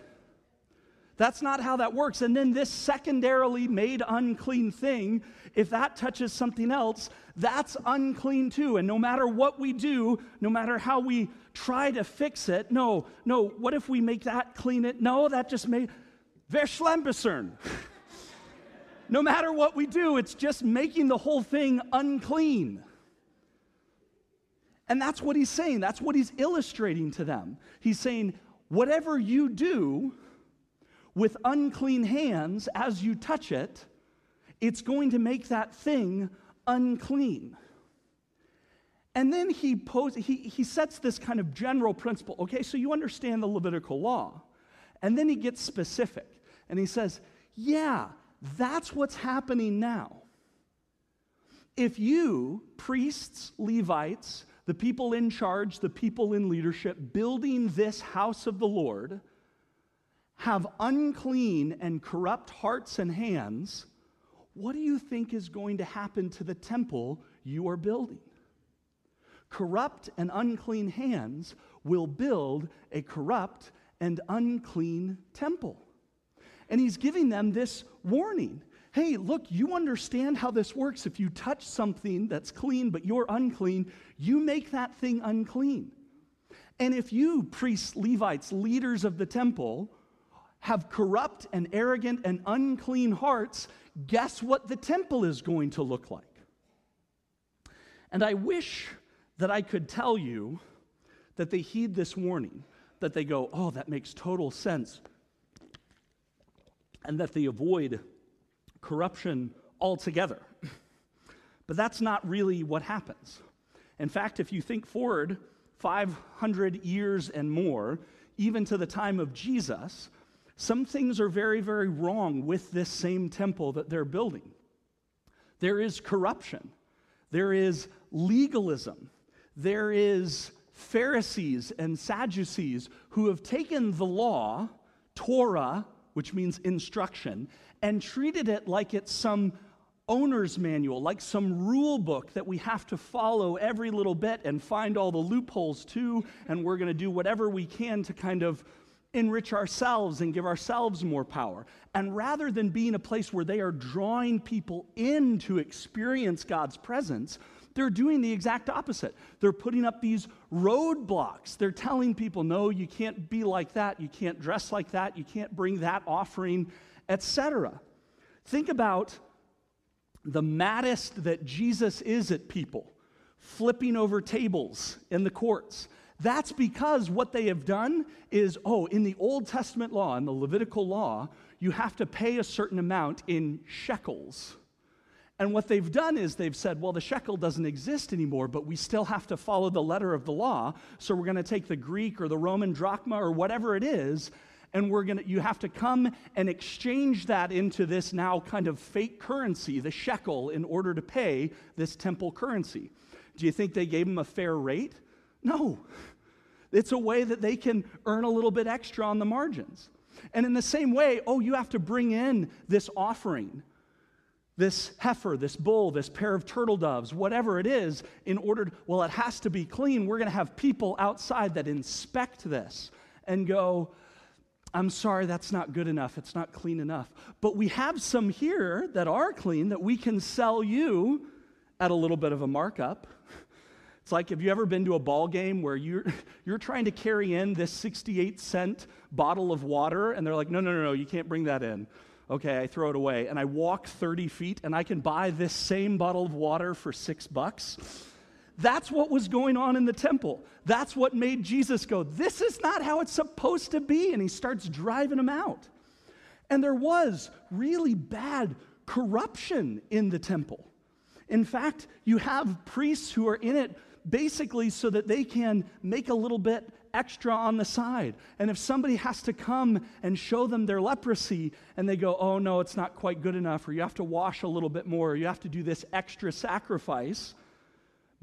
That's 1.16 1.43
not 1.43 1.61
how 1.61 1.76
that 1.76 1.95
works. 1.95 2.23
And 2.23 2.37
then 2.37 2.52
this 2.52 2.71
secondarily 2.71 3.69
made 3.69 4.02
unclean 4.07 4.73
thing, 4.73 5.23
if 5.54 5.71
that 5.71 5.95
touches 5.95 6.33
something 6.33 6.73
else, 6.73 7.09
that's 7.37 7.76
unclean 7.87 8.50
too. 8.50 8.78
And 8.78 8.88
no 8.88 8.99
matter 8.99 9.26
what 9.26 9.61
we 9.61 9.73
do, 9.73 10.19
no 10.40 10.50
matter 10.50 10.76
how 10.76 10.99
we 11.00 11.28
try 11.52 11.93
to 11.93 12.02
fix 12.02 12.49
it, 12.49 12.73
no, 12.73 13.07
no, 13.25 13.49
what 13.49 13.75
if 13.75 13.88
we 13.88 14.00
make 14.00 14.25
that 14.25 14.57
clean 14.57 14.85
it? 14.85 15.00
No, 15.00 15.28
that 15.28 15.49
just 15.49 15.69
made 15.69 15.90
Verschlimmbessern. 16.52 17.52
no 19.09 19.23
matter 19.23 19.52
what 19.52 19.76
we 19.76 19.87
do, 19.87 20.16
it's 20.16 20.35
just 20.35 20.64
making 20.64 21.09
the 21.09 21.19
whole 21.19 21.43
thing 21.43 21.81
unclean. 21.93 22.83
And 24.88 25.00
that's 25.00 25.23
what 25.23 25.37
he's 25.37 25.50
saying. 25.50 25.81
That's 25.81 26.00
what 26.00 26.14
he's 26.14 26.33
illustrating 26.37 27.11
to 27.12 27.25
them. 27.25 27.57
He's 27.81 27.99
saying, 27.99 28.35
whatever 28.69 29.19
you 29.19 29.49
do, 29.49 30.14
with 31.14 31.37
unclean 31.45 32.03
hands 32.03 32.69
as 32.75 33.03
you 33.03 33.14
touch 33.14 33.53
it, 33.53 33.85
it's 34.61 34.83
going 34.83 35.11
to 35.11 35.19
make 35.19 35.49
that 35.49 35.75
thing 35.75 36.29
unclean. 36.67 37.57
And 39.14 39.33
then 39.33 39.50
he, 39.50 39.76
pose, 39.76 40.17
he, 40.17 40.37
he 40.37 40.64
sets 40.64 40.99
this 40.99 41.19
kind 41.19 41.38
of 41.38 41.55
general 41.55 41.95
principle. 41.95 42.35
Okay, 42.41 42.62
so 42.62 42.76
you 42.76 42.93
understand 42.93 43.43
the 43.43 43.47
Levitical 43.47 44.00
law. 44.00 44.43
And 45.03 45.17
then 45.17 45.29
he 45.29 45.37
gets 45.37 45.61
specific 45.61 46.26
and 46.69 46.79
he 46.79 46.87
says, 46.87 47.21
Yeah, 47.55 48.09
that's 48.57 48.93
what's 48.93 49.14
happening 49.14 49.79
now. 49.79 50.23
If 51.76 51.99
you, 51.99 52.62
priests, 52.76 53.53
Levites, 53.59 54.47
the 54.66 54.75
people 54.75 55.12
in 55.12 55.30
charge, 55.30 55.80
the 55.80 55.90
people 55.90 56.33
in 56.33 56.49
leadership, 56.49 57.12
building 57.12 57.68
this 57.68 58.00
house 58.00 58.47
of 58.47 58.59
the 58.59 58.66
Lord, 58.66 59.21
have 60.37 60.66
unclean 60.80 61.76
and 61.80 62.02
corrupt 62.02 62.50
hearts 62.50 62.99
and 62.99 63.11
hands, 63.11 63.87
what 64.54 64.73
do 64.73 64.78
you 64.78 64.99
think 64.99 65.35
is 65.35 65.49
going 65.49 65.78
to 65.78 65.85
happen 65.85 66.30
to 66.30 66.44
the 66.44 66.54
temple 66.54 67.23
you 67.42 67.68
are 67.68 67.76
building? 67.76 68.18
Corrupt 69.50 70.11
and 70.16 70.30
unclean 70.33 70.88
hands 70.88 71.54
will 71.85 72.06
build 72.06 72.68
a 72.92 73.02
corrupt 73.02 73.73
and 74.00 74.21
unclean 74.28 75.18
temple. 75.33 75.76
And 76.68 76.80
he's 76.80 76.97
giving 76.97 77.28
them 77.28 77.52
this 77.52 77.85
warning. 78.02 78.62
Hey, 78.95 79.17
look, 79.17 79.47
you 79.51 79.75
understand 79.75 80.39
how 80.39 80.53
this 80.53 80.77
works. 80.77 81.05
If 81.05 81.19
you 81.19 81.29
touch 81.29 81.67
something 81.67 82.29
that's 82.29 82.53
clean 82.53 82.91
but 82.91 83.05
you're 83.05 83.27
unclean, 83.29 83.93
you 84.19 84.39
make 84.39 84.71
that 84.71 84.95
thing 84.95 85.21
unclean. 85.25 85.91
And 86.79 86.95
if 86.95 87.13
you, 87.13 87.43
priests, 87.43 87.97
Levites, 87.97 88.53
leaders 88.53 89.05
of 89.05 89.19
the 89.19 89.27
temple, 89.27 89.91
have 90.61 90.91
corrupt 90.91 91.49
and 91.53 91.67
arrogant 91.73 92.21
and 92.25 92.41
unclean 92.47 93.11
hearts, 93.11 93.67
guess 94.07 94.41
what 94.41 94.69
the 94.69 94.77
temple 94.77 95.25
is 95.25 95.43
going 95.43 95.71
to 95.71 95.83
look 95.83 96.13
like? 96.13 96.23
And 98.13 98.23
I 98.23 98.35
wish 98.35 98.87
that 99.39 99.51
I 99.51 99.61
could 99.61 99.89
tell 99.89 100.17
you 100.17 100.61
that 101.35 101.51
they 101.51 101.63
heed 101.63 101.97
this 101.97 102.17
warning, 102.17 102.63
that 103.01 103.13
they 103.13 103.25
go, 103.25 103.51
oh, 103.53 103.73
that 103.73 103.89
makes 103.89 104.15
total 104.15 104.53
sense, 104.53 105.01
and 107.05 107.19
that 107.19 107.35
they 107.35 107.47
avoid 107.47 107.99
corruption 108.85 109.50
altogether. 109.81 110.43
but 111.67 111.76
that's 111.76 112.00
not 112.00 112.26
really 112.29 112.62
what 112.62 112.83
happens. 112.83 113.41
In 113.99 114.09
fact, 114.09 114.41
if 114.41 114.53
you 114.53 114.61
think 114.61 114.87
forward 114.87 115.38
500 115.79 116.85
years 116.85 117.31
and 117.31 117.50
more, 117.50 117.99
even 118.37 118.64
to 118.67 118.76
the 118.76 118.87
time 118.87 119.19
of 119.19 119.33
Jesus, 119.33 120.11
some 120.57 120.85
things 120.85 121.19
are 121.19 121.29
very, 121.29 121.61
very 121.61 121.88
wrong 121.88 122.47
with 122.47 122.71
this 122.71 122.88
same 122.88 123.29
temple 123.31 123.73
that 123.73 123.88
they're 123.88 124.05
building. 124.05 124.50
There 125.61 125.81
is 125.81 126.00
corruption, 126.00 126.69
there 127.31 127.53
is 127.53 127.88
legalism, 128.12 129.11
there 129.57 129.93
is 129.93 130.50
Pharisees 130.73 131.73
and 131.79 131.99
Sadducees 131.99 132.91
who 133.11 133.29
have 133.29 133.43
taken 133.43 133.97
the 133.97 134.05
law, 134.05 134.69
Torah, 135.14 135.87
which 136.14 136.35
means 136.35 136.59
instruction, 136.59 137.49
and 137.85 138.00
treated 138.00 138.49
it 138.49 138.67
like 138.67 138.95
it's 138.95 139.12
some 139.12 139.53
owner's 140.09 140.59
manual, 140.59 141.03
like 141.03 141.21
some 141.21 141.67
rule 141.67 141.99
book 141.99 142.33
that 142.33 142.47
we 142.47 142.57
have 142.57 142.87
to 142.87 142.97
follow 142.97 143.57
every 143.57 143.91
little 143.91 144.14
bit 144.14 144.41
and 144.45 144.62
find 144.62 144.97
all 144.97 145.12
the 145.12 145.19
loopholes 145.19 145.85
to, 145.85 146.25
and 146.49 146.64
we're 146.64 146.79
going 146.79 146.88
to 146.88 146.95
do 146.95 147.11
whatever 147.11 147.50
we 147.50 147.67
can 147.67 148.03
to 148.03 148.14
kind 148.14 148.43
of 148.43 148.64
enrich 149.12 149.53
ourselves 149.53 150.23
and 150.23 150.33
give 150.33 150.47
ourselves 150.47 151.05
more 151.05 151.26
power. 151.26 151.67
And 151.95 152.17
rather 152.17 152.50
than 152.50 152.71
being 152.71 152.95
a 152.95 152.99
place 152.99 153.35
where 153.35 153.45
they 153.45 153.61
are 153.61 153.71
drawing 153.71 154.41
people 154.41 154.87
in 154.97 155.38
to 155.41 155.59
experience 155.59 156.43
God's 156.43 156.79
presence, 156.79 157.38
they're 157.75 157.91
doing 157.91 158.23
the 158.23 158.33
exact 158.33 158.71
opposite. 158.71 159.14
They're 159.41 159.53
putting 159.53 159.85
up 159.85 160.00
these 160.00 160.26
roadblocks. 160.50 161.59
They're 161.59 161.71
telling 161.71 162.14
people, 162.14 162.45
no, 162.45 162.71
you 162.71 162.87
can't 162.87 163.29
be 163.29 163.45
like 163.45 163.75
that, 163.75 164.00
you 164.00 164.09
can't 164.09 164.41
dress 164.41 164.73
like 164.73 164.93
that, 164.93 165.19
you 165.19 165.25
can't 165.25 165.55
bring 165.55 165.81
that 165.81 166.03
offering, 166.07 166.73
etc. 167.08 167.80
Think 168.44 168.68
about 168.68 169.18
the 170.25 170.42
maddest 170.42 171.25
that 171.25 171.44
Jesus 171.44 172.00
is 172.02 172.30
at 172.30 172.49
people, 172.49 172.92
flipping 173.38 173.96
over 173.96 174.20
tables 174.20 174.99
in 175.11 175.25
the 175.25 175.30
courts. 175.30 175.88
That's 176.20 176.52
because 176.52 177.11
what 177.11 177.32
they 177.32 177.46
have 177.46 177.64
done 177.64 178.06
is, 178.30 178.56
oh, 178.64 178.87
in 178.87 179.02
the 179.02 179.16
Old 179.18 179.46
Testament 179.46 179.92
law, 179.92 180.16
in 180.16 180.25
the 180.25 180.32
Levitical 180.32 180.87
law, 180.87 181.28
you 181.58 181.70
have 181.73 181.96
to 181.96 182.06
pay 182.06 182.38
a 182.38 182.44
certain 182.44 182.78
amount 182.78 183.23
in 183.26 183.61
shekels. 183.66 184.56
And 185.38 185.52
what 185.52 185.66
they've 185.66 185.90
done 185.90 186.16
is 186.16 186.37
they've 186.37 186.54
said, 186.54 186.80
well, 186.80 186.92
the 186.92 187.00
shekel 187.00 187.37
doesn't 187.37 187.66
exist 187.66 188.12
anymore, 188.12 188.46
but 188.46 188.66
we 188.66 188.76
still 188.76 189.04
have 189.04 189.26
to 189.26 189.37
follow 189.37 189.68
the 189.68 189.82
letter 189.82 190.14
of 190.14 190.25
the 190.25 190.32
law. 190.32 190.75
So 190.99 191.14
we're 191.14 191.25
going 191.25 191.37
to 191.37 191.42
take 191.42 191.66
the 191.66 191.76
Greek 191.76 192.20
or 192.20 192.28
the 192.28 192.38
Roman 192.38 192.73
drachma 192.73 193.16
or 193.16 193.32
whatever 193.32 193.75
it 193.75 193.82
is, 193.82 194.30
and 194.75 194.90
we're 194.90 195.04
going 195.04 195.19
to, 195.19 195.26
you 195.26 195.40
have 195.40 195.59
to 195.61 195.69
come 195.69 196.14
and 196.37 196.49
exchange 196.49 197.26
that 197.26 197.52
into 197.52 197.87
this 197.87 198.12
now 198.12 198.40
kind 198.40 198.66
of 198.69 198.78
fake 198.78 199.21
currency, 199.21 199.81
the 199.81 199.90
shekel, 199.90 200.50
in 200.50 200.64
order 200.64 200.93
to 200.93 201.00
pay 201.00 201.50
this 201.76 201.97
temple 201.97 202.33
currency. 202.33 202.90
Do 203.37 203.47
you 203.47 203.52
think 203.52 203.73
they 203.73 203.87
gave 203.87 204.07
them 204.07 204.19
a 204.19 204.25
fair 204.25 204.57
rate? 204.57 204.95
No. 205.43 205.78
It's 206.73 206.93
a 206.93 206.99
way 206.99 207.23
that 207.23 207.40
they 207.40 207.57
can 207.57 207.85
earn 208.04 208.25
a 208.25 208.28
little 208.28 208.50
bit 208.50 208.66
extra 208.66 209.07
on 209.07 209.21
the 209.21 209.25
margins. 209.25 209.88
And 210.33 210.45
in 210.45 210.52
the 210.52 210.62
same 210.62 210.93
way, 210.93 211.21
oh, 211.26 211.38
you 211.40 211.54
have 211.54 211.69
to 211.71 211.78
bring 211.78 212.11
in 212.11 212.50
this 212.69 212.90
offering 212.97 213.62
this 214.57 214.93
heifer, 214.99 215.37
this 215.37 215.57
bull, 215.57 215.90
this 215.90 216.09
pair 216.09 216.35
of 216.35 216.47
turtle 216.47 216.76
doves, 216.76 217.12
whatever 217.12 217.59
it 217.59 217.66
is, 217.66 218.04
in 218.25 218.38
order, 218.38 218.66
to, 218.66 218.73
well, 218.87 219.02
it 219.02 219.11
has 219.11 219.40
to 219.40 219.50
be 219.50 219.64
clean. 219.64 220.07
We're 220.07 220.19
going 220.19 220.31
to 220.31 220.35
have 220.35 220.54
people 220.54 220.95
outside 220.99 221.54
that 221.54 221.66
inspect 221.66 222.49
this 222.49 222.90
and 223.26 223.47
go, 223.47 223.90
I'm 224.75 224.90
sorry, 224.90 225.26
that's 225.26 225.52
not 225.52 225.73
good 225.73 225.87
enough. 225.87 226.19
It's 226.19 226.35
not 226.35 226.52
clean 226.52 226.81
enough. 226.81 227.09
But 227.40 227.57
we 227.57 227.69
have 227.69 228.02
some 228.02 228.28
here 228.28 228.90
that 228.95 229.07
are 229.07 229.33
clean 229.33 229.69
that 229.69 229.81
we 229.81 229.97
can 229.97 230.19
sell 230.19 230.64
you 230.64 231.28
at 231.78 231.93
a 231.93 231.95
little 231.95 232.16
bit 232.16 232.33
of 232.33 232.43
a 232.43 232.47
markup. 232.49 233.07
It's 234.02 234.12
like, 234.12 234.31
have 234.31 234.43
you 234.43 234.50
ever 234.50 234.66
been 234.66 234.85
to 234.87 234.97
a 234.97 234.99
ball 234.99 235.28
game 235.28 235.62
where 235.62 235.76
you're, 235.76 236.04
you're 236.45 236.59
trying 236.59 236.87
to 236.87 236.90
carry 236.90 237.35
in 237.35 237.54
this 237.54 237.71
68 237.71 238.40
cent 238.40 238.88
bottle 239.12 239.52
of 239.52 239.62
water, 239.62 240.12
and 240.12 240.26
they're 240.26 240.35
like, 240.35 240.50
no, 240.50 240.61
no, 240.61 240.73
no, 240.73 240.83
no, 240.83 240.93
you 240.93 241.07
can't 241.07 241.28
bring 241.28 241.45
that 241.45 241.62
in. 241.62 241.87
Okay, 242.28 242.61
I 242.61 242.66
throw 242.66 242.90
it 242.90 242.97
away. 242.97 243.28
And 243.28 243.38
I 243.38 243.45
walk 243.45 243.87
30 243.87 244.28
feet 244.28 244.61
and 244.64 244.75
I 244.75 244.83
can 244.83 245.00
buy 245.00 245.31
this 245.31 245.52
same 245.52 245.99
bottle 245.99 246.25
of 246.25 246.35
water 246.35 246.75
for 246.75 246.93
six 246.93 247.26
bucks. 247.26 247.76
That's 248.58 248.90
what 248.90 249.11
was 249.11 249.28
going 249.28 249.56
on 249.56 249.76
in 249.76 249.84
the 249.84 249.92
temple. 249.92 250.44
That's 250.64 250.94
what 250.94 251.14
made 251.14 251.42
Jesus 251.42 251.87
go, 251.87 252.02
This 252.02 252.40
is 252.40 252.61
not 252.61 252.82
how 252.82 253.00
it's 253.00 253.12
supposed 253.12 253.73
to 253.73 253.80
be. 253.80 254.12
And 254.12 254.23
he 254.23 254.28
starts 254.28 254.68
driving 254.68 255.16
them 255.16 255.28
out. 255.28 255.68
And 256.50 256.62
there 256.62 256.75
was 256.75 257.30
really 257.50 257.94
bad 257.94 258.54
corruption 258.87 259.80
in 259.90 260.11
the 260.11 260.18
temple. 260.18 260.64
In 261.28 261.44
fact, 261.44 261.87
you 262.04 262.18
have 262.18 262.64
priests 262.64 263.11
who 263.11 263.26
are 263.28 263.37
in 263.37 263.56
it 263.56 263.76
basically 264.08 264.70
so 264.70 264.90
that 264.90 265.08
they 265.08 265.25
can 265.25 265.64
make 265.82 266.11
a 266.11 266.14
little 266.14 266.38
bit 266.38 266.68
extra 266.92 267.34
on 267.34 267.56
the 267.56 267.64
side. 267.64 268.14
And 268.38 268.50
if 268.50 268.58
somebody 268.58 268.96
has 268.96 269.23
to 269.23 269.32
come 269.32 269.84
and 270.02 270.18
show 270.18 270.46
them 270.46 270.66
their 270.66 270.80
leprosy 270.80 271.52
and 271.76 271.88
they 271.88 271.96
go, 271.96 272.16
oh 272.16 272.38
no, 272.38 272.61
it's 272.61 272.76
not 272.76 272.94
quite 272.94 273.23
good 273.23 273.34
enough, 273.34 273.66
or 273.66 273.73
you 273.73 273.80
have 273.80 273.94
to 273.94 274.04
wash 274.04 274.42
a 274.42 274.49
little 274.49 274.68
bit 274.68 274.87
more, 274.87 275.12
or 275.12 275.16
you 275.16 275.26
have 275.26 275.40
to 275.40 275.49
do 275.49 275.62
this 275.62 275.84
extra 275.92 276.30
sacrifice, 276.30 277.34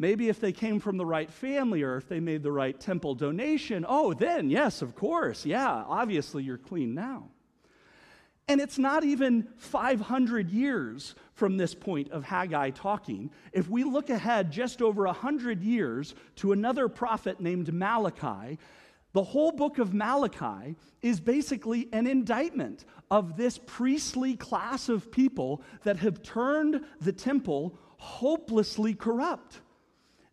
maybe 0.01 0.29
if 0.29 0.39
they 0.39 0.51
came 0.51 0.79
from 0.79 0.97
the 0.97 1.05
right 1.05 1.29
family 1.29 1.83
or 1.83 1.95
if 1.95 2.09
they 2.09 2.19
made 2.19 2.41
the 2.41 2.51
right 2.51 2.77
temple 2.79 3.13
donation, 3.13 3.85
oh, 3.87 4.13
then 4.13 4.49
yes, 4.49 4.81
of 4.81 4.95
course, 4.95 5.45
yeah, 5.45 5.83
obviously 5.87 6.43
you're 6.43 6.57
clean 6.57 6.95
now. 6.95 7.29
And 8.47 8.59
it's 8.59 8.79
not 8.79 9.03
even 9.03 9.47
500 9.57 10.49
years 10.49 11.13
from 11.35 11.55
this 11.55 11.75
point 11.75 12.11
of 12.11 12.23
Haggai 12.23 12.71
talking. 12.71 13.29
If 13.53 13.69
we 13.69 13.83
look 13.83 14.09
ahead 14.09 14.51
just 14.51 14.81
over 14.81 15.05
100 15.05 15.61
years 15.61 16.15
to 16.37 16.51
another 16.51 16.89
prophet 16.89 17.39
named 17.39 17.71
Malachi, 17.71 18.57
the 19.13 19.23
whole 19.23 19.51
book 19.51 19.77
of 19.77 19.93
Malachi 19.93 20.75
is 21.03 21.19
basically 21.19 21.87
an 21.93 22.07
indictment 22.07 22.85
of 23.11 23.37
this 23.37 23.59
priestly 23.67 24.35
class 24.35 24.89
of 24.89 25.11
people 25.11 25.61
that 25.83 25.97
have 25.97 26.23
turned 26.23 26.83
the 27.01 27.13
temple 27.13 27.77
hopelessly 27.97 28.95
corrupt. 28.95 29.61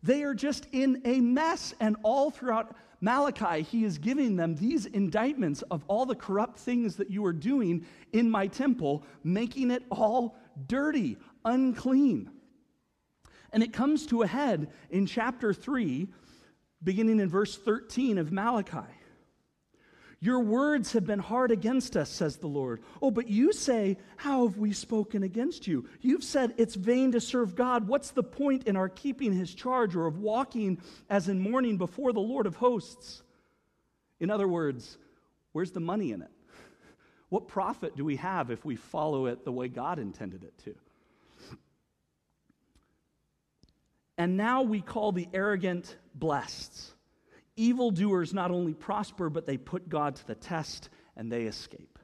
They 0.01 0.23
are 0.23 0.33
just 0.33 0.67
in 0.71 1.01
a 1.05 1.19
mess, 1.19 1.73
and 1.79 1.97
all 2.03 2.31
throughout 2.31 2.75
Malachi, 3.01 3.63
he 3.63 3.83
is 3.85 3.97
giving 3.97 4.35
them 4.35 4.55
these 4.55 4.85
indictments 4.85 5.61
of 5.63 5.83
all 5.87 6.05
the 6.05 6.15
corrupt 6.15 6.59
things 6.59 6.95
that 6.97 7.09
you 7.09 7.25
are 7.25 7.33
doing 7.33 7.85
in 8.13 8.29
my 8.29 8.47
temple, 8.47 9.03
making 9.23 9.71
it 9.71 9.83
all 9.89 10.37
dirty, 10.67 11.17
unclean. 11.45 12.29
And 13.51 13.63
it 13.63 13.73
comes 13.73 14.05
to 14.07 14.21
a 14.21 14.27
head 14.27 14.69
in 14.89 15.05
chapter 15.05 15.53
3, 15.53 16.07
beginning 16.83 17.19
in 17.19 17.29
verse 17.29 17.57
13 17.57 18.17
of 18.17 18.31
Malachi. 18.31 18.87
Your 20.21 20.41
words 20.41 20.91
have 20.93 21.05
been 21.05 21.19
hard 21.19 21.49
against 21.49 21.95
us, 21.95 22.09
says 22.09 22.37
the 22.37 22.47
Lord. 22.47 22.81
Oh, 23.01 23.09
but 23.09 23.29
you 23.29 23.53
say, 23.53 23.97
How 24.17 24.45
have 24.45 24.57
we 24.57 24.73
spoken 24.73 25.23
against 25.23 25.65
you? 25.65 25.87
You've 26.01 26.25
said 26.25 26.53
it's 26.57 26.75
vain 26.75 27.13
to 27.13 27.21
serve 27.21 27.55
God. 27.55 27.87
What's 27.87 28.11
the 28.11 28.23
point 28.23 28.67
in 28.67 28.75
our 28.75 28.89
keeping 28.89 29.31
his 29.31 29.53
charge 29.53 29.95
or 29.95 30.07
of 30.07 30.17
walking 30.17 30.79
as 31.09 31.29
in 31.29 31.39
mourning 31.39 31.77
before 31.77 32.11
the 32.11 32.19
Lord 32.19 32.47
of 32.47 32.57
hosts? 32.57 33.23
In 34.19 34.29
other 34.29 34.47
words, 34.47 34.97
where's 35.53 35.71
the 35.71 35.79
money 35.79 36.11
in 36.11 36.21
it? 36.21 36.31
What 37.29 37.47
profit 37.47 37.95
do 37.95 38.03
we 38.03 38.17
have 38.17 38.51
if 38.51 38.65
we 38.65 38.75
follow 38.75 39.27
it 39.27 39.45
the 39.45 39.51
way 39.53 39.69
God 39.69 39.99
intended 39.99 40.43
it 40.43 40.57
to? 40.65 40.75
And 44.17 44.35
now 44.35 44.63
we 44.63 44.81
call 44.81 45.13
the 45.13 45.29
arrogant 45.33 45.95
blessed. 46.13 46.91
Evildoers 47.59 48.33
not 48.33 48.51
only 48.51 48.73
prosper, 48.73 49.29
but 49.29 49.45
they 49.45 49.57
put 49.57 49.89
God 49.89 50.15
to 50.15 50.27
the 50.27 50.35
test 50.35 50.89
and 51.17 51.29
they 51.29 51.43
escape. 51.43 51.99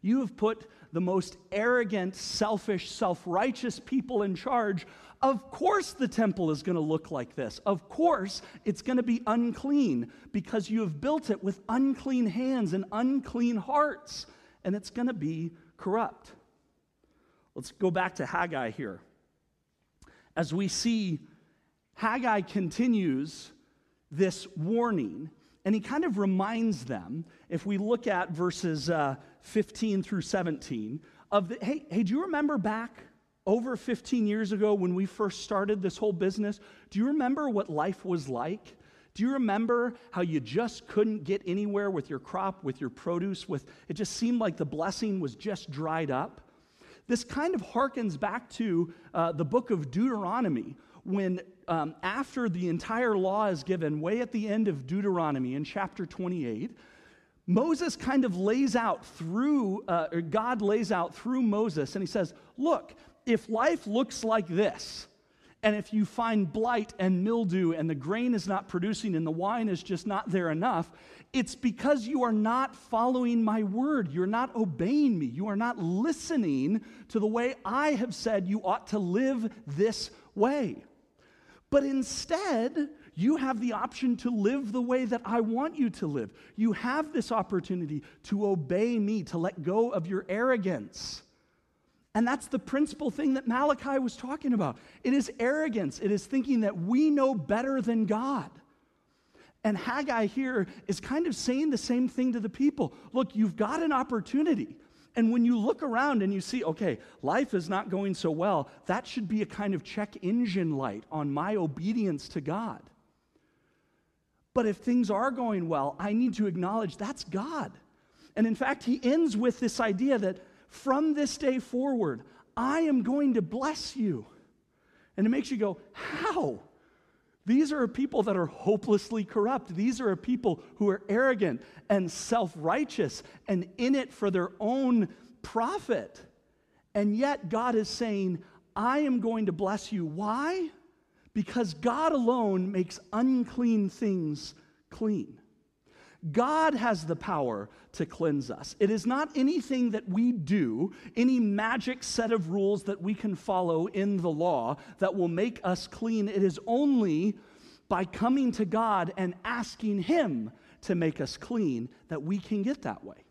You 0.00 0.20
have 0.20 0.36
put 0.36 0.70
the 0.92 1.00
most 1.02 1.36
arrogant, 1.52 2.16
selfish, 2.16 2.90
self 2.90 3.22
righteous 3.26 3.78
people 3.78 4.22
in 4.22 4.34
charge. 4.34 4.86
Of 5.20 5.50
course, 5.50 5.92
the 5.92 6.08
temple 6.08 6.50
is 6.50 6.62
going 6.62 6.76
to 6.76 6.80
look 6.80 7.10
like 7.10 7.34
this. 7.34 7.58
Of 7.66 7.88
course, 7.90 8.40
it's 8.64 8.80
going 8.80 8.96
to 8.96 9.02
be 9.02 9.20
unclean 9.26 10.10
because 10.32 10.70
you 10.70 10.80
have 10.80 11.00
built 11.00 11.28
it 11.28 11.44
with 11.44 11.60
unclean 11.68 12.26
hands 12.26 12.72
and 12.72 12.84
unclean 12.92 13.56
hearts, 13.56 14.26
and 14.64 14.74
it's 14.74 14.90
going 14.90 15.08
to 15.08 15.14
be 15.14 15.52
corrupt. 15.76 16.32
Let's 17.54 17.72
go 17.72 17.90
back 17.90 18.14
to 18.16 18.26
Haggai 18.26 18.70
here. 18.70 19.00
As 20.36 20.54
we 20.54 20.68
see, 20.68 21.20
Haggai 21.94 22.42
continues 22.42 23.52
this 24.10 24.46
warning, 24.56 25.30
and 25.64 25.74
he 25.74 25.80
kind 25.80 26.04
of 26.04 26.18
reminds 26.18 26.84
them, 26.84 27.24
if 27.48 27.66
we 27.66 27.78
look 27.78 28.06
at 28.06 28.30
verses 28.30 28.88
uh, 28.88 29.16
15 29.42 30.02
through 30.02 30.20
17, 30.22 31.00
of 31.32 31.48
the, 31.48 31.58
hey, 31.60 31.84
hey, 31.90 32.02
do 32.02 32.14
you 32.14 32.22
remember 32.22 32.56
back 32.58 33.02
over 33.46 33.76
15 33.76 34.26
years 34.26 34.52
ago 34.52 34.74
when 34.74 34.94
we 34.94 35.06
first 35.06 35.42
started 35.42 35.82
this 35.82 35.96
whole 35.96 36.12
business? 36.12 36.60
Do 36.90 36.98
you 36.98 37.06
remember 37.06 37.48
what 37.48 37.70
life 37.70 38.04
was 38.04 38.28
like? 38.28 38.76
Do 39.14 39.22
you 39.22 39.32
remember 39.32 39.94
how 40.10 40.20
you 40.20 40.40
just 40.40 40.86
couldn't 40.86 41.24
get 41.24 41.42
anywhere 41.46 41.90
with 41.90 42.10
your 42.10 42.18
crop, 42.18 42.62
with 42.62 42.80
your 42.80 42.90
produce? 42.90 43.48
With 43.48 43.64
it 43.88 43.94
just 43.94 44.12
seemed 44.12 44.40
like 44.40 44.56
the 44.56 44.66
blessing 44.66 45.20
was 45.20 45.34
just 45.34 45.70
dried 45.70 46.10
up. 46.10 46.42
This 47.06 47.24
kind 47.24 47.54
of 47.54 47.62
harkens 47.62 48.18
back 48.20 48.50
to 48.50 48.92
uh, 49.14 49.32
the 49.32 49.44
book 49.44 49.70
of 49.70 49.90
Deuteronomy, 49.90 50.76
when 51.06 51.40
um, 51.68 51.94
after 52.02 52.48
the 52.48 52.68
entire 52.68 53.16
law 53.16 53.46
is 53.46 53.62
given, 53.62 54.00
way 54.00 54.20
at 54.20 54.32
the 54.32 54.48
end 54.48 54.68
of 54.68 54.86
Deuteronomy 54.86 55.54
in 55.54 55.64
chapter 55.64 56.06
28, 56.06 56.76
Moses 57.46 57.96
kind 57.96 58.24
of 58.24 58.36
lays 58.36 58.74
out 58.74 59.04
through, 59.04 59.84
uh, 59.86 60.08
or 60.12 60.20
God 60.20 60.62
lays 60.62 60.90
out 60.90 61.14
through 61.14 61.42
Moses, 61.42 61.94
and 61.94 62.02
he 62.02 62.06
says, 62.06 62.34
Look, 62.58 62.94
if 63.24 63.48
life 63.48 63.86
looks 63.86 64.24
like 64.24 64.48
this, 64.48 65.06
and 65.62 65.74
if 65.74 65.92
you 65.92 66.04
find 66.04 66.52
blight 66.52 66.92
and 66.98 67.24
mildew, 67.24 67.72
and 67.72 67.88
the 67.88 67.94
grain 67.94 68.34
is 68.34 68.46
not 68.46 68.68
producing, 68.68 69.14
and 69.14 69.26
the 69.26 69.32
wine 69.32 69.68
is 69.68 69.82
just 69.82 70.06
not 70.06 70.30
there 70.30 70.50
enough, 70.50 70.90
it's 71.32 71.54
because 71.54 72.06
you 72.06 72.22
are 72.22 72.32
not 72.32 72.74
following 72.74 73.42
my 73.42 73.62
word. 73.62 74.10
You're 74.10 74.26
not 74.26 74.54
obeying 74.54 75.18
me. 75.18 75.26
You 75.26 75.48
are 75.48 75.56
not 75.56 75.78
listening 75.78 76.82
to 77.08 77.18
the 77.18 77.26
way 77.26 77.54
I 77.64 77.90
have 77.90 78.14
said 78.14 78.46
you 78.46 78.64
ought 78.64 78.88
to 78.88 78.98
live 78.98 79.52
this 79.66 80.10
way. 80.34 80.84
But 81.70 81.84
instead, 81.84 82.88
You 83.18 83.36
have 83.36 83.60
the 83.60 83.72
option 83.72 84.14
to 84.18 84.30
live 84.30 84.72
the 84.72 84.82
way 84.82 85.06
that 85.06 85.22
I 85.24 85.40
want 85.40 85.76
you 85.76 85.88
to 85.90 86.06
live. 86.06 86.30
You 86.54 86.72
have 86.72 87.14
this 87.14 87.32
opportunity 87.32 88.02
to 88.24 88.46
obey 88.46 88.98
me, 88.98 89.22
to 89.24 89.38
let 89.38 89.62
go 89.62 89.90
of 89.90 90.06
your 90.06 90.26
arrogance. 90.28 91.22
And 92.14 92.28
that's 92.28 92.46
the 92.46 92.58
principal 92.58 93.10
thing 93.10 93.34
that 93.34 93.48
Malachi 93.48 93.98
was 93.98 94.16
talking 94.16 94.52
about. 94.52 94.76
It 95.02 95.14
is 95.14 95.32
arrogance, 95.40 95.98
it 95.98 96.10
is 96.10 96.26
thinking 96.26 96.60
that 96.60 96.76
we 96.76 97.08
know 97.08 97.34
better 97.34 97.80
than 97.80 98.04
God. 98.04 98.50
And 99.64 99.76
Haggai 99.76 100.26
here 100.26 100.66
is 100.86 101.00
kind 101.00 101.26
of 101.26 101.34
saying 101.34 101.70
the 101.70 101.78
same 101.78 102.08
thing 102.08 102.34
to 102.34 102.40
the 102.40 102.50
people. 102.50 102.92
Look, 103.14 103.34
you've 103.34 103.56
got 103.56 103.82
an 103.82 103.92
opportunity. 103.92 104.76
And 105.16 105.32
when 105.32 105.46
you 105.46 105.58
look 105.58 105.82
around 105.82 106.22
and 106.22 106.32
you 106.32 106.42
see, 106.42 106.62
okay, 106.62 106.98
life 107.22 107.54
is 107.54 107.70
not 107.70 107.88
going 107.88 108.14
so 108.14 108.30
well, 108.30 108.68
that 108.84 109.06
should 109.06 109.26
be 109.26 109.40
a 109.40 109.46
kind 109.46 109.74
of 109.74 109.82
check 109.82 110.16
engine 110.22 110.76
light 110.76 111.04
on 111.10 111.32
my 111.32 111.56
obedience 111.56 112.28
to 112.28 112.42
God. 112.42 112.82
But 114.52 114.66
if 114.66 114.76
things 114.76 115.10
are 115.10 115.30
going 115.30 115.68
well, 115.68 115.96
I 115.98 116.12
need 116.12 116.34
to 116.34 116.46
acknowledge 116.46 116.98
that's 116.98 117.24
God. 117.24 117.72
And 118.36 118.46
in 118.46 118.54
fact, 118.54 118.84
he 118.84 119.00
ends 119.02 119.36
with 119.36 119.58
this 119.58 119.80
idea 119.80 120.18
that 120.18 120.38
from 120.68 121.14
this 121.14 121.38
day 121.38 121.58
forward, 121.58 122.22
I 122.56 122.80
am 122.80 123.02
going 123.02 123.34
to 123.34 123.42
bless 123.42 123.96
you. 123.96 124.26
And 125.16 125.26
it 125.26 125.30
makes 125.30 125.50
you 125.50 125.56
go, 125.56 125.78
how? 125.92 126.60
These 127.46 127.72
are 127.72 127.86
people 127.86 128.24
that 128.24 128.36
are 128.36 128.46
hopelessly 128.46 129.24
corrupt. 129.24 129.74
These 129.74 130.00
are 130.00 130.14
people 130.16 130.62
who 130.76 130.90
are 130.90 131.02
arrogant 131.08 131.62
and 131.88 132.10
self 132.10 132.52
righteous 132.56 133.22
and 133.46 133.68
in 133.78 133.94
it 133.94 134.12
for 134.12 134.30
their 134.32 134.50
own 134.58 135.08
profit. 135.42 136.20
And 136.94 137.14
yet, 137.16 137.48
God 137.48 137.76
is 137.76 137.88
saying, 137.88 138.42
I 138.74 139.00
am 139.00 139.20
going 139.20 139.46
to 139.46 139.52
bless 139.52 139.92
you. 139.92 140.04
Why? 140.04 140.70
Because 141.34 141.74
God 141.74 142.12
alone 142.12 142.72
makes 142.72 142.98
unclean 143.12 143.90
things 143.90 144.54
clean. 144.90 145.38
God 146.32 146.74
has 146.74 147.04
the 147.04 147.16
power 147.16 147.68
to 147.92 148.06
cleanse 148.06 148.50
us. 148.50 148.74
It 148.80 148.90
is 148.90 149.06
not 149.06 149.30
anything 149.34 149.90
that 149.90 150.08
we 150.08 150.32
do, 150.32 150.92
any 151.16 151.40
magic 151.40 152.02
set 152.02 152.32
of 152.32 152.50
rules 152.50 152.84
that 152.84 153.00
we 153.00 153.14
can 153.14 153.34
follow 153.34 153.86
in 153.86 154.16
the 154.16 154.30
law 154.30 154.76
that 154.98 155.14
will 155.14 155.28
make 155.28 155.60
us 155.62 155.86
clean. 155.86 156.28
It 156.28 156.42
is 156.42 156.58
only 156.66 157.36
by 157.88 158.04
coming 158.04 158.52
to 158.52 158.64
God 158.64 159.12
and 159.16 159.34
asking 159.44 160.02
Him 160.02 160.50
to 160.82 160.94
make 160.94 161.20
us 161.20 161.36
clean 161.36 161.88
that 162.08 162.22
we 162.22 162.38
can 162.38 162.62
get 162.62 162.82
that 162.82 163.04
way. 163.04 163.24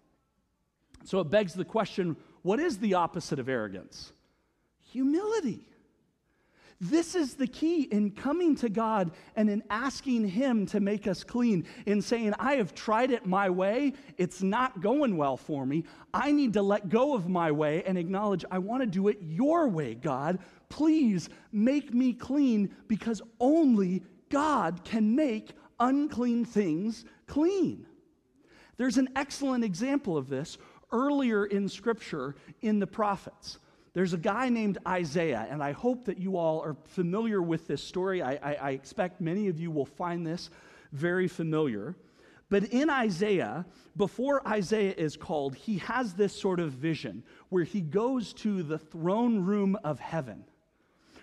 So 1.03 1.19
it 1.19 1.29
begs 1.29 1.53
the 1.53 1.65
question 1.65 2.15
what 2.41 2.59
is 2.59 2.77
the 2.77 2.93
opposite 2.93 3.39
of 3.39 3.49
arrogance? 3.49 4.13
Humility. 4.91 5.67
This 6.81 7.15
is 7.15 7.35
the 7.35 7.47
key 7.47 7.83
in 7.83 8.11
coming 8.11 8.55
to 8.57 8.69
God 8.69 9.11
and 9.35 9.49
in 9.49 9.63
asking 9.69 10.27
Him 10.27 10.65
to 10.67 10.81
make 10.81 11.07
us 11.07 11.23
clean, 11.23 11.65
in 11.85 12.01
saying, 12.01 12.33
I 12.37 12.55
have 12.55 12.75
tried 12.75 13.11
it 13.11 13.25
my 13.25 13.49
way, 13.49 13.93
it's 14.17 14.43
not 14.43 14.81
going 14.81 15.15
well 15.15 15.37
for 15.37 15.65
me. 15.65 15.85
I 16.13 16.31
need 16.31 16.53
to 16.53 16.61
let 16.61 16.89
go 16.89 17.15
of 17.15 17.29
my 17.29 17.51
way 17.51 17.83
and 17.85 17.97
acknowledge, 17.97 18.43
I 18.51 18.59
want 18.59 18.81
to 18.81 18.87
do 18.87 19.07
it 19.07 19.19
your 19.21 19.69
way, 19.69 19.95
God. 19.95 20.39
Please 20.67 21.29
make 21.53 21.93
me 21.93 22.11
clean 22.11 22.75
because 22.87 23.21
only 23.39 24.03
God 24.29 24.83
can 24.83 25.15
make 25.15 25.53
unclean 25.79 26.43
things 26.43 27.05
clean. 27.25 27.85
There's 28.77 28.97
an 28.97 29.09
excellent 29.15 29.63
example 29.63 30.17
of 30.17 30.27
this 30.27 30.57
earlier 30.91 31.45
in 31.45 31.69
Scripture 31.69 32.35
in 32.61 32.79
the 32.79 32.87
prophets. 32.87 33.59
There's 33.95 34.11
a 34.11 34.17
guy 34.17 34.49
named 34.49 34.77
Isaiah, 34.85 35.47
and 35.49 35.63
I 35.63 35.71
hope 35.71 36.03
that 36.05 36.17
you 36.17 36.35
all 36.35 36.59
are 36.59 36.75
familiar 36.83 37.41
with 37.41 37.65
this 37.65 37.81
story. 37.81 38.21
I, 38.21 38.33
I, 38.33 38.53
I, 38.61 38.69
expect 38.71 39.21
many 39.21 39.47
of 39.47 39.57
you 39.57 39.71
will 39.71 39.85
find 39.85 40.27
this 40.27 40.49
very 40.91 41.29
familiar. 41.29 41.95
But 42.49 42.65
in 42.65 42.89
Isaiah, 42.89 43.65
before 43.95 44.45
Isaiah 44.45 44.93
is 44.97 45.15
called, 45.15 45.55
he 45.55 45.77
has 45.77 46.13
this 46.13 46.37
sort 46.37 46.59
of 46.59 46.73
vision 46.73 47.23
where 47.47 47.63
he 47.63 47.79
goes 47.79 48.33
to 48.33 48.63
the 48.63 48.77
throne 48.77 49.45
room 49.45 49.77
of 49.85 50.01
heaven, 50.01 50.43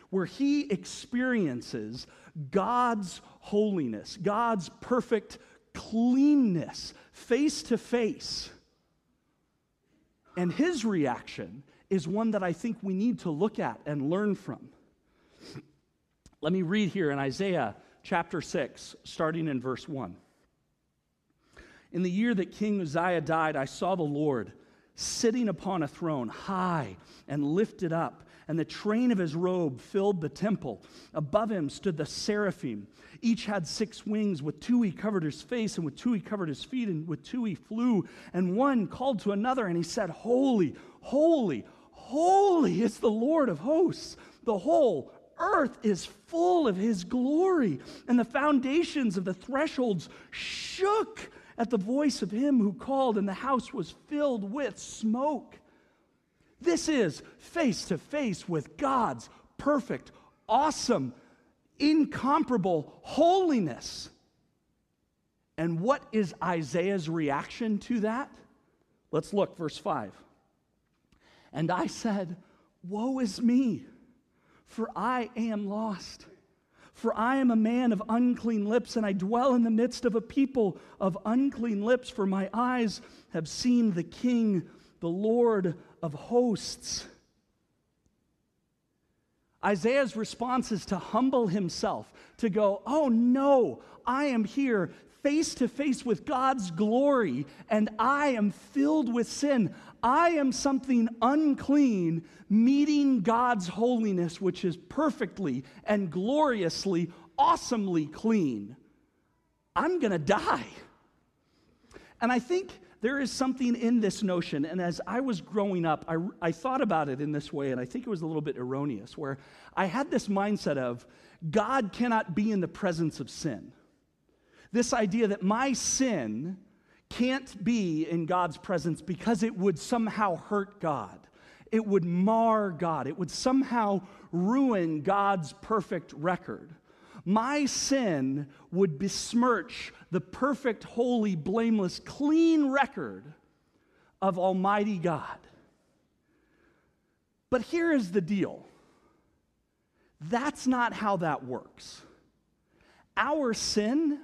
where 0.09 0.25
he 0.25 0.63
experiences 0.63 2.07
God's 2.51 3.21
holiness, 3.41 4.17
God's 4.17 4.71
perfect 4.81 5.37
cleanness, 5.75 6.95
face 7.13 7.63
to 7.65 7.77
face. 7.77 8.49
And 10.39 10.51
his 10.51 10.87
reaction 10.87 11.65
is 11.93 12.09
one 12.09 12.31
that 12.31 12.43
I 12.43 12.55
think 12.55 12.79
we 12.81 12.95
need 12.95 13.19
to 13.21 13.31
look 13.31 13.59
at 13.59 13.79
and 13.85 14.09
learn 14.09 14.35
from. 14.35 14.71
Let 16.41 16.51
me 16.51 16.63
read 16.63 16.89
here 16.89 17.11
in 17.11 17.19
Isaiah 17.19 17.77
chapter 18.03 18.41
6, 18.41 18.97
starting 19.05 19.47
in 19.47 19.61
verse 19.61 19.87
1. 19.87 20.17
In 21.93 22.03
the 22.03 22.11
year 22.11 22.35
that 22.35 22.53
King 22.53 22.81
Uzziah 22.81 23.21
died, 23.21 23.57
I 23.57 23.67
saw 23.67 23.95
the 23.95 24.03
Lord 24.03 24.53
sitting 24.95 25.51
upon 25.51 25.83
a 25.83 25.89
throne, 25.89 26.29
high 26.29 26.97
and 27.29 27.45
lifted 27.45 27.93
up, 27.93 28.25
and 28.49 28.59
the 28.59 28.65
train 28.65 29.13
of 29.13 29.19
his 29.19 29.35
robe 29.35 29.79
filled 29.79 30.23
the 30.23 30.31
temple. 30.31 30.83
Above 31.13 31.51
him 31.51 31.69
stood 31.69 31.99
the 31.99 32.07
seraphim. 32.07 32.87
Each 33.21 33.45
had 33.45 33.67
six 33.67 34.07
wings. 34.07 34.43
With 34.43 34.61
two 34.61 34.81
he 34.81 34.93
covered 34.93 35.25
his 35.25 35.43
face, 35.43 35.77
and 35.77 35.85
with 35.85 35.97
two 35.97 36.15
he 36.15 36.21
covered 36.21 36.49
his 36.49 36.65
feet, 36.65 36.89
and 36.89 37.07
with 37.07 37.23
two 37.23 37.45
he 37.45 37.55
flew. 37.55 38.09
And 38.33 38.57
one 38.57 38.87
called 38.87 39.21
to 39.21 39.33
another, 39.33 39.67
and 39.67 39.77
he 39.77 39.83
said, 39.83 40.09
Holy, 40.09 40.75
holy, 41.03 41.65
Holy 42.13 42.83
is 42.83 42.99
the 42.99 43.11
Lord 43.11 43.49
of 43.49 43.59
hosts. 43.59 44.19
The 44.45 44.59
whole 44.59 45.11
earth 45.39 45.79
is 45.83 46.05
full 46.05 46.69
of 46.69 46.77
his 46.77 47.05
glory. 47.05 47.81
And 48.07 48.19
the 48.19 48.25
foundations 48.27 49.17
of 49.17 49.25
the 49.25 49.33
thresholds 49.33 50.11
shook 50.31 51.31
at 51.57 51.71
the 51.71 51.79
voice 51.79 52.21
of 52.21 52.31
him 52.31 52.59
who 52.59 52.75
called, 52.75 53.17
and 53.17 53.27
the 53.27 53.33
house 53.33 53.73
was 53.73 53.95
filled 54.09 54.53
with 54.53 54.79
smoke. 54.79 55.59
This 56.61 56.87
is 56.87 57.23
face 57.39 57.87
to 57.87 57.97
face 57.97 58.47
with 58.47 58.77
God's 58.77 59.31
perfect, 59.57 60.13
awesome, 60.47 61.15
incomparable 61.79 62.93
holiness. 63.01 64.11
And 65.57 65.81
what 65.81 66.03
is 66.13 66.35
Isaiah's 66.45 67.09
reaction 67.09 67.79
to 67.79 68.01
that? 68.01 68.31
Let's 69.13 69.33
look, 69.33 69.57
verse 69.57 69.79
5. 69.79 70.13
And 71.53 71.71
I 71.71 71.87
said, 71.87 72.37
Woe 72.83 73.19
is 73.19 73.41
me, 73.41 73.85
for 74.67 74.91
I 74.97 75.31
am 75.37 75.69
lost. 75.69 76.27
For 76.95 77.17
I 77.17 77.37
am 77.37 77.51
a 77.51 77.57
man 77.57 77.93
of 77.93 78.03
unclean 78.09 78.67
lips, 78.67 78.97
and 78.97 79.05
I 79.05 79.13
dwell 79.13 79.55
in 79.55 79.63
the 79.63 79.71
midst 79.71 80.05
of 80.05 80.15
a 80.15 80.21
people 80.21 80.79
of 81.01 81.19
unclean 81.25 81.83
lips, 81.83 82.11
for 82.11 82.27
my 82.27 82.49
eyes 82.53 83.01
have 83.31 83.49
seen 83.49 83.93
the 83.93 84.03
King, 84.03 84.69
the 85.01 85.09
Lord 85.09 85.75
of 86.03 86.15
hosts. 86.15 87.07
Isaiah's 89.65 90.17
response 90.17 90.73
is 90.73 90.87
to 90.87 90.99
humble 90.99 91.47
himself, 91.47 92.13
to 92.39 92.51
go, 92.51 92.83
Oh 92.87 93.09
no, 93.09 93.83
I 94.05 94.27
am 94.27 94.45
here 94.45 94.93
face 95.23 95.55
to 95.57 95.69
face 95.69 96.05
with 96.05 96.25
God's 96.25 96.71
glory, 96.71 97.47
and 97.71 97.91
I 97.99 98.29
am 98.29 98.51
filled 98.51 99.13
with 99.13 99.29
sin. 99.29 99.75
I 100.03 100.31
am 100.31 100.53
something 100.53 101.09
unclean, 101.21 102.25
meeting 102.51 103.21
God's 103.21 103.69
holiness, 103.69 104.41
which 104.41 104.65
is 104.65 104.77
perfectly 104.77 105.65
and 105.85 106.11
gloriously, 106.11 107.11
awesomely 107.39 108.07
clean. 108.07 108.77
I'm 109.77 110.01
going 110.01 110.13
to 110.13 110.19
die. 110.19 110.67
And 112.21 112.31
I 112.31 112.39
think 112.39 112.71
there 113.01 113.21
is 113.21 113.33
something 113.33 113.75
in 113.75 114.01
this 114.01 114.23
notion. 114.23 114.65
And 114.65 114.81
as 114.81 115.01
I 115.07 115.21
was 115.21 115.41
growing 115.41 115.85
up, 115.85 116.05
I, 116.09 116.17
I 116.41 116.53
thought 116.53 116.81
about 116.81 117.09
it 117.09 117.21
in 117.21 117.33
this 117.33 117.53
way, 117.53 117.71
and 117.71 117.81
I 117.81 117.85
think 117.85 118.07
it 118.07 118.11
was 118.11 118.23
a 118.23 118.27
little 118.27 118.43
bit 118.43 118.57
erroneous, 118.59 119.19
where 119.19 119.39
I 119.75 119.87
had 119.87 120.11
this 120.11 120.29
mindset 120.29 120.79
of 120.79 121.07
God 121.51 121.93
cannot 121.93 122.35
be 122.35 122.53
in 122.53 122.61
the 122.61 122.69
presence 122.69 123.19
of 123.19 123.29
sin. 123.29 123.73
This 124.73 124.93
idea 124.93 125.29
that 125.29 125.43
my 125.43 125.73
sin 125.75 126.57
can't 127.09 127.63
be 127.63 128.09
in 128.09 128.25
God's 128.27 128.57
presence 128.57 129.03
because 129.03 129.43
it 129.43 129.57
would 129.57 129.79
somehow 129.79 130.37
hurt 130.37 130.81
God. 130.81 131.19
It 131.71 131.87
would 131.87 132.05
mar 132.05 132.71
God. 132.71 133.07
It 133.07 133.19
would 133.19 133.31
somehow 133.31 134.01
ruin 134.31 135.03
God's 135.03 135.53
perfect 135.61 136.13
record. 136.15 136.75
My 137.25 137.67
sin 137.67 138.49
would 138.73 138.99
besmirch 138.99 139.93
the 140.11 140.21
perfect, 140.21 140.85
holy, 140.85 141.37
blameless, 141.37 142.01
clean 142.01 142.71
record 142.71 143.33
of 144.21 144.39
Almighty 144.39 144.99
God. 144.99 145.39
But 147.51 147.63
here 147.63 147.93
is 147.93 148.13
the 148.13 148.21
deal 148.21 148.67
that's 150.29 150.67
not 150.67 150.93
how 150.93 151.17
that 151.19 151.45
works. 151.45 152.01
Our 153.17 153.55
sin 153.55 154.21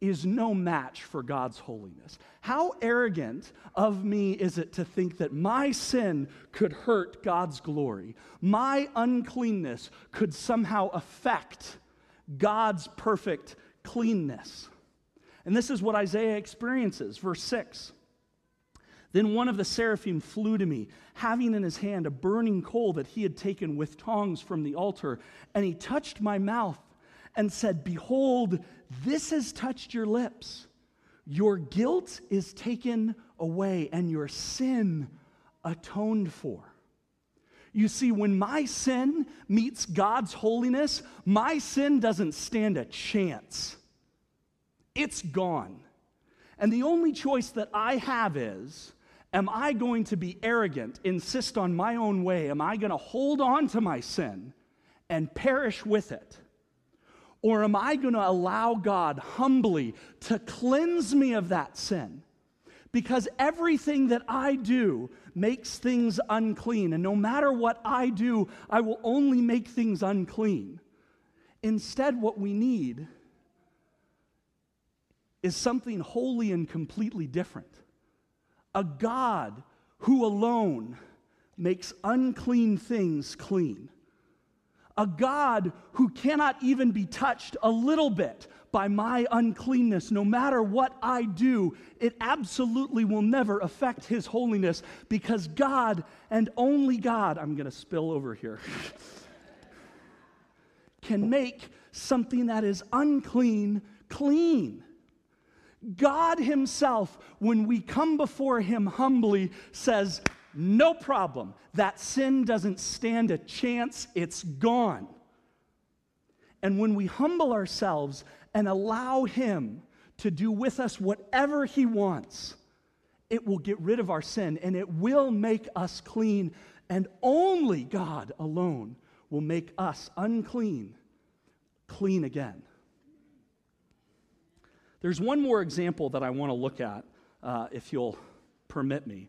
is 0.00 0.24
no 0.24 0.54
match 0.54 1.04
for 1.04 1.22
God's 1.22 1.58
holiness. 1.58 2.18
How 2.40 2.72
arrogant 2.80 3.52
of 3.74 4.04
me 4.04 4.32
is 4.32 4.56
it 4.56 4.72
to 4.74 4.84
think 4.84 5.18
that 5.18 5.32
my 5.32 5.72
sin 5.72 6.28
could 6.52 6.72
hurt 6.72 7.22
God's 7.22 7.60
glory? 7.60 8.16
My 8.40 8.88
uncleanness 8.96 9.90
could 10.10 10.32
somehow 10.32 10.88
affect 10.88 11.76
God's 12.38 12.88
perfect 12.96 13.56
cleanness. 13.82 14.68
And 15.44 15.54
this 15.54 15.70
is 15.70 15.82
what 15.82 15.94
Isaiah 15.94 16.36
experiences. 16.36 17.18
Verse 17.18 17.42
6. 17.42 17.92
Then 19.12 19.34
one 19.34 19.48
of 19.48 19.56
the 19.56 19.64
seraphim 19.64 20.20
flew 20.20 20.56
to 20.56 20.66
me, 20.66 20.88
having 21.14 21.54
in 21.54 21.62
his 21.62 21.78
hand 21.78 22.06
a 22.06 22.10
burning 22.10 22.62
coal 22.62 22.92
that 22.94 23.08
he 23.08 23.22
had 23.22 23.36
taken 23.36 23.76
with 23.76 23.96
tongs 23.96 24.40
from 24.40 24.62
the 24.62 24.76
altar. 24.76 25.18
And 25.54 25.64
he 25.64 25.74
touched 25.74 26.20
my 26.20 26.38
mouth 26.38 26.78
and 27.36 27.52
said, 27.52 27.84
Behold, 27.84 28.64
this 29.04 29.30
has 29.30 29.52
touched 29.52 29.94
your 29.94 30.06
lips. 30.06 30.66
Your 31.26 31.56
guilt 31.56 32.20
is 32.28 32.52
taken 32.52 33.14
away, 33.38 33.88
and 33.92 34.10
your 34.10 34.28
sin 34.28 35.08
atoned 35.64 36.32
for. 36.32 36.64
You 37.72 37.86
see, 37.86 38.10
when 38.10 38.36
my 38.36 38.64
sin 38.64 39.26
meets 39.48 39.86
God's 39.86 40.32
holiness, 40.32 41.02
my 41.24 41.58
sin 41.58 42.00
doesn't 42.00 42.34
stand 42.34 42.76
a 42.76 42.84
chance. 42.84 43.76
It's 44.94 45.22
gone. 45.22 45.80
And 46.58 46.72
the 46.72 46.82
only 46.82 47.12
choice 47.12 47.50
that 47.50 47.70
I 47.72 47.96
have 47.96 48.36
is 48.36 48.92
am 49.32 49.48
I 49.48 49.72
going 49.72 50.04
to 50.04 50.16
be 50.16 50.38
arrogant, 50.42 50.98
insist 51.04 51.56
on 51.56 51.74
my 51.74 51.94
own 51.94 52.24
way? 52.24 52.50
Am 52.50 52.60
I 52.60 52.76
going 52.76 52.90
to 52.90 52.96
hold 52.96 53.40
on 53.40 53.68
to 53.68 53.80
my 53.80 54.00
sin 54.00 54.52
and 55.08 55.32
perish 55.32 55.86
with 55.86 56.10
it? 56.10 56.38
Or 57.42 57.64
am 57.64 57.74
I 57.74 57.96
going 57.96 58.14
to 58.14 58.28
allow 58.28 58.74
God 58.74 59.18
humbly 59.18 59.94
to 60.20 60.38
cleanse 60.38 61.14
me 61.14 61.32
of 61.32 61.48
that 61.48 61.76
sin? 61.76 62.22
Because 62.92 63.28
everything 63.38 64.08
that 64.08 64.22
I 64.28 64.56
do 64.56 65.10
makes 65.34 65.78
things 65.78 66.20
unclean. 66.28 66.92
And 66.92 67.02
no 67.02 67.14
matter 67.14 67.52
what 67.52 67.80
I 67.84 68.10
do, 68.10 68.48
I 68.68 68.80
will 68.80 68.98
only 69.02 69.40
make 69.40 69.68
things 69.68 70.02
unclean. 70.02 70.80
Instead, 71.62 72.20
what 72.20 72.38
we 72.38 72.52
need 72.52 73.06
is 75.42 75.56
something 75.56 76.00
wholly 76.00 76.52
and 76.52 76.68
completely 76.68 77.26
different 77.26 77.66
a 78.74 78.84
God 78.84 79.62
who 79.98 80.24
alone 80.24 80.96
makes 81.56 81.92
unclean 82.04 82.78
things 82.78 83.34
clean. 83.34 83.88
A 85.00 85.06
God 85.06 85.72
who 85.92 86.10
cannot 86.10 86.56
even 86.62 86.90
be 86.90 87.06
touched 87.06 87.56
a 87.62 87.70
little 87.70 88.10
bit 88.10 88.46
by 88.70 88.86
my 88.86 89.26
uncleanness. 89.32 90.10
No 90.10 90.26
matter 90.26 90.62
what 90.62 90.94
I 91.02 91.22
do, 91.22 91.74
it 91.98 92.14
absolutely 92.20 93.06
will 93.06 93.22
never 93.22 93.60
affect 93.60 94.04
his 94.04 94.26
holiness 94.26 94.82
because 95.08 95.48
God 95.48 96.04
and 96.30 96.50
only 96.54 96.98
God, 96.98 97.38
I'm 97.38 97.54
going 97.54 97.64
to 97.64 97.70
spill 97.70 98.10
over 98.10 98.34
here, 98.34 98.60
can 101.00 101.30
make 101.30 101.70
something 101.92 102.48
that 102.48 102.62
is 102.62 102.82
unclean 102.92 103.80
clean. 104.10 104.84
God 105.96 106.38
Himself, 106.38 107.16
when 107.38 107.66
we 107.66 107.80
come 107.80 108.18
before 108.18 108.60
Him 108.60 108.84
humbly, 108.84 109.50
says, 109.72 110.20
No 110.54 110.94
problem. 110.94 111.54
That 111.74 112.00
sin 112.00 112.44
doesn't 112.44 112.80
stand 112.80 113.30
a 113.30 113.38
chance, 113.38 114.08
it's 114.14 114.42
gone. 114.42 115.06
And 116.62 116.78
when 116.78 116.94
we 116.94 117.06
humble 117.06 117.52
ourselves 117.52 118.24
and 118.52 118.68
allow 118.68 119.24
Him 119.24 119.82
to 120.18 120.30
do 120.30 120.50
with 120.50 120.80
us 120.80 121.00
whatever 121.00 121.64
He 121.64 121.86
wants, 121.86 122.56
it 123.30 123.46
will 123.46 123.58
get 123.58 123.80
rid 123.80 124.00
of 124.00 124.10
our 124.10 124.22
sin 124.22 124.58
and 124.62 124.76
it 124.76 124.88
will 124.88 125.30
make 125.30 125.68
us 125.76 126.00
clean. 126.00 126.52
And 126.88 127.06
only 127.22 127.84
God 127.84 128.32
alone 128.38 128.96
will 129.30 129.40
make 129.40 129.72
us 129.78 130.10
unclean 130.16 130.94
clean 131.90 132.24
again. 132.24 132.62
There's 135.00 135.20
one 135.20 135.40
more 135.40 135.60
example 135.60 136.10
that 136.10 136.22
I 136.22 136.30
want 136.30 136.50
to 136.50 136.54
look 136.54 136.80
at, 136.80 137.04
uh, 137.42 137.66
if 137.72 137.92
you'll 137.92 138.16
permit 138.68 139.06
me. 139.06 139.28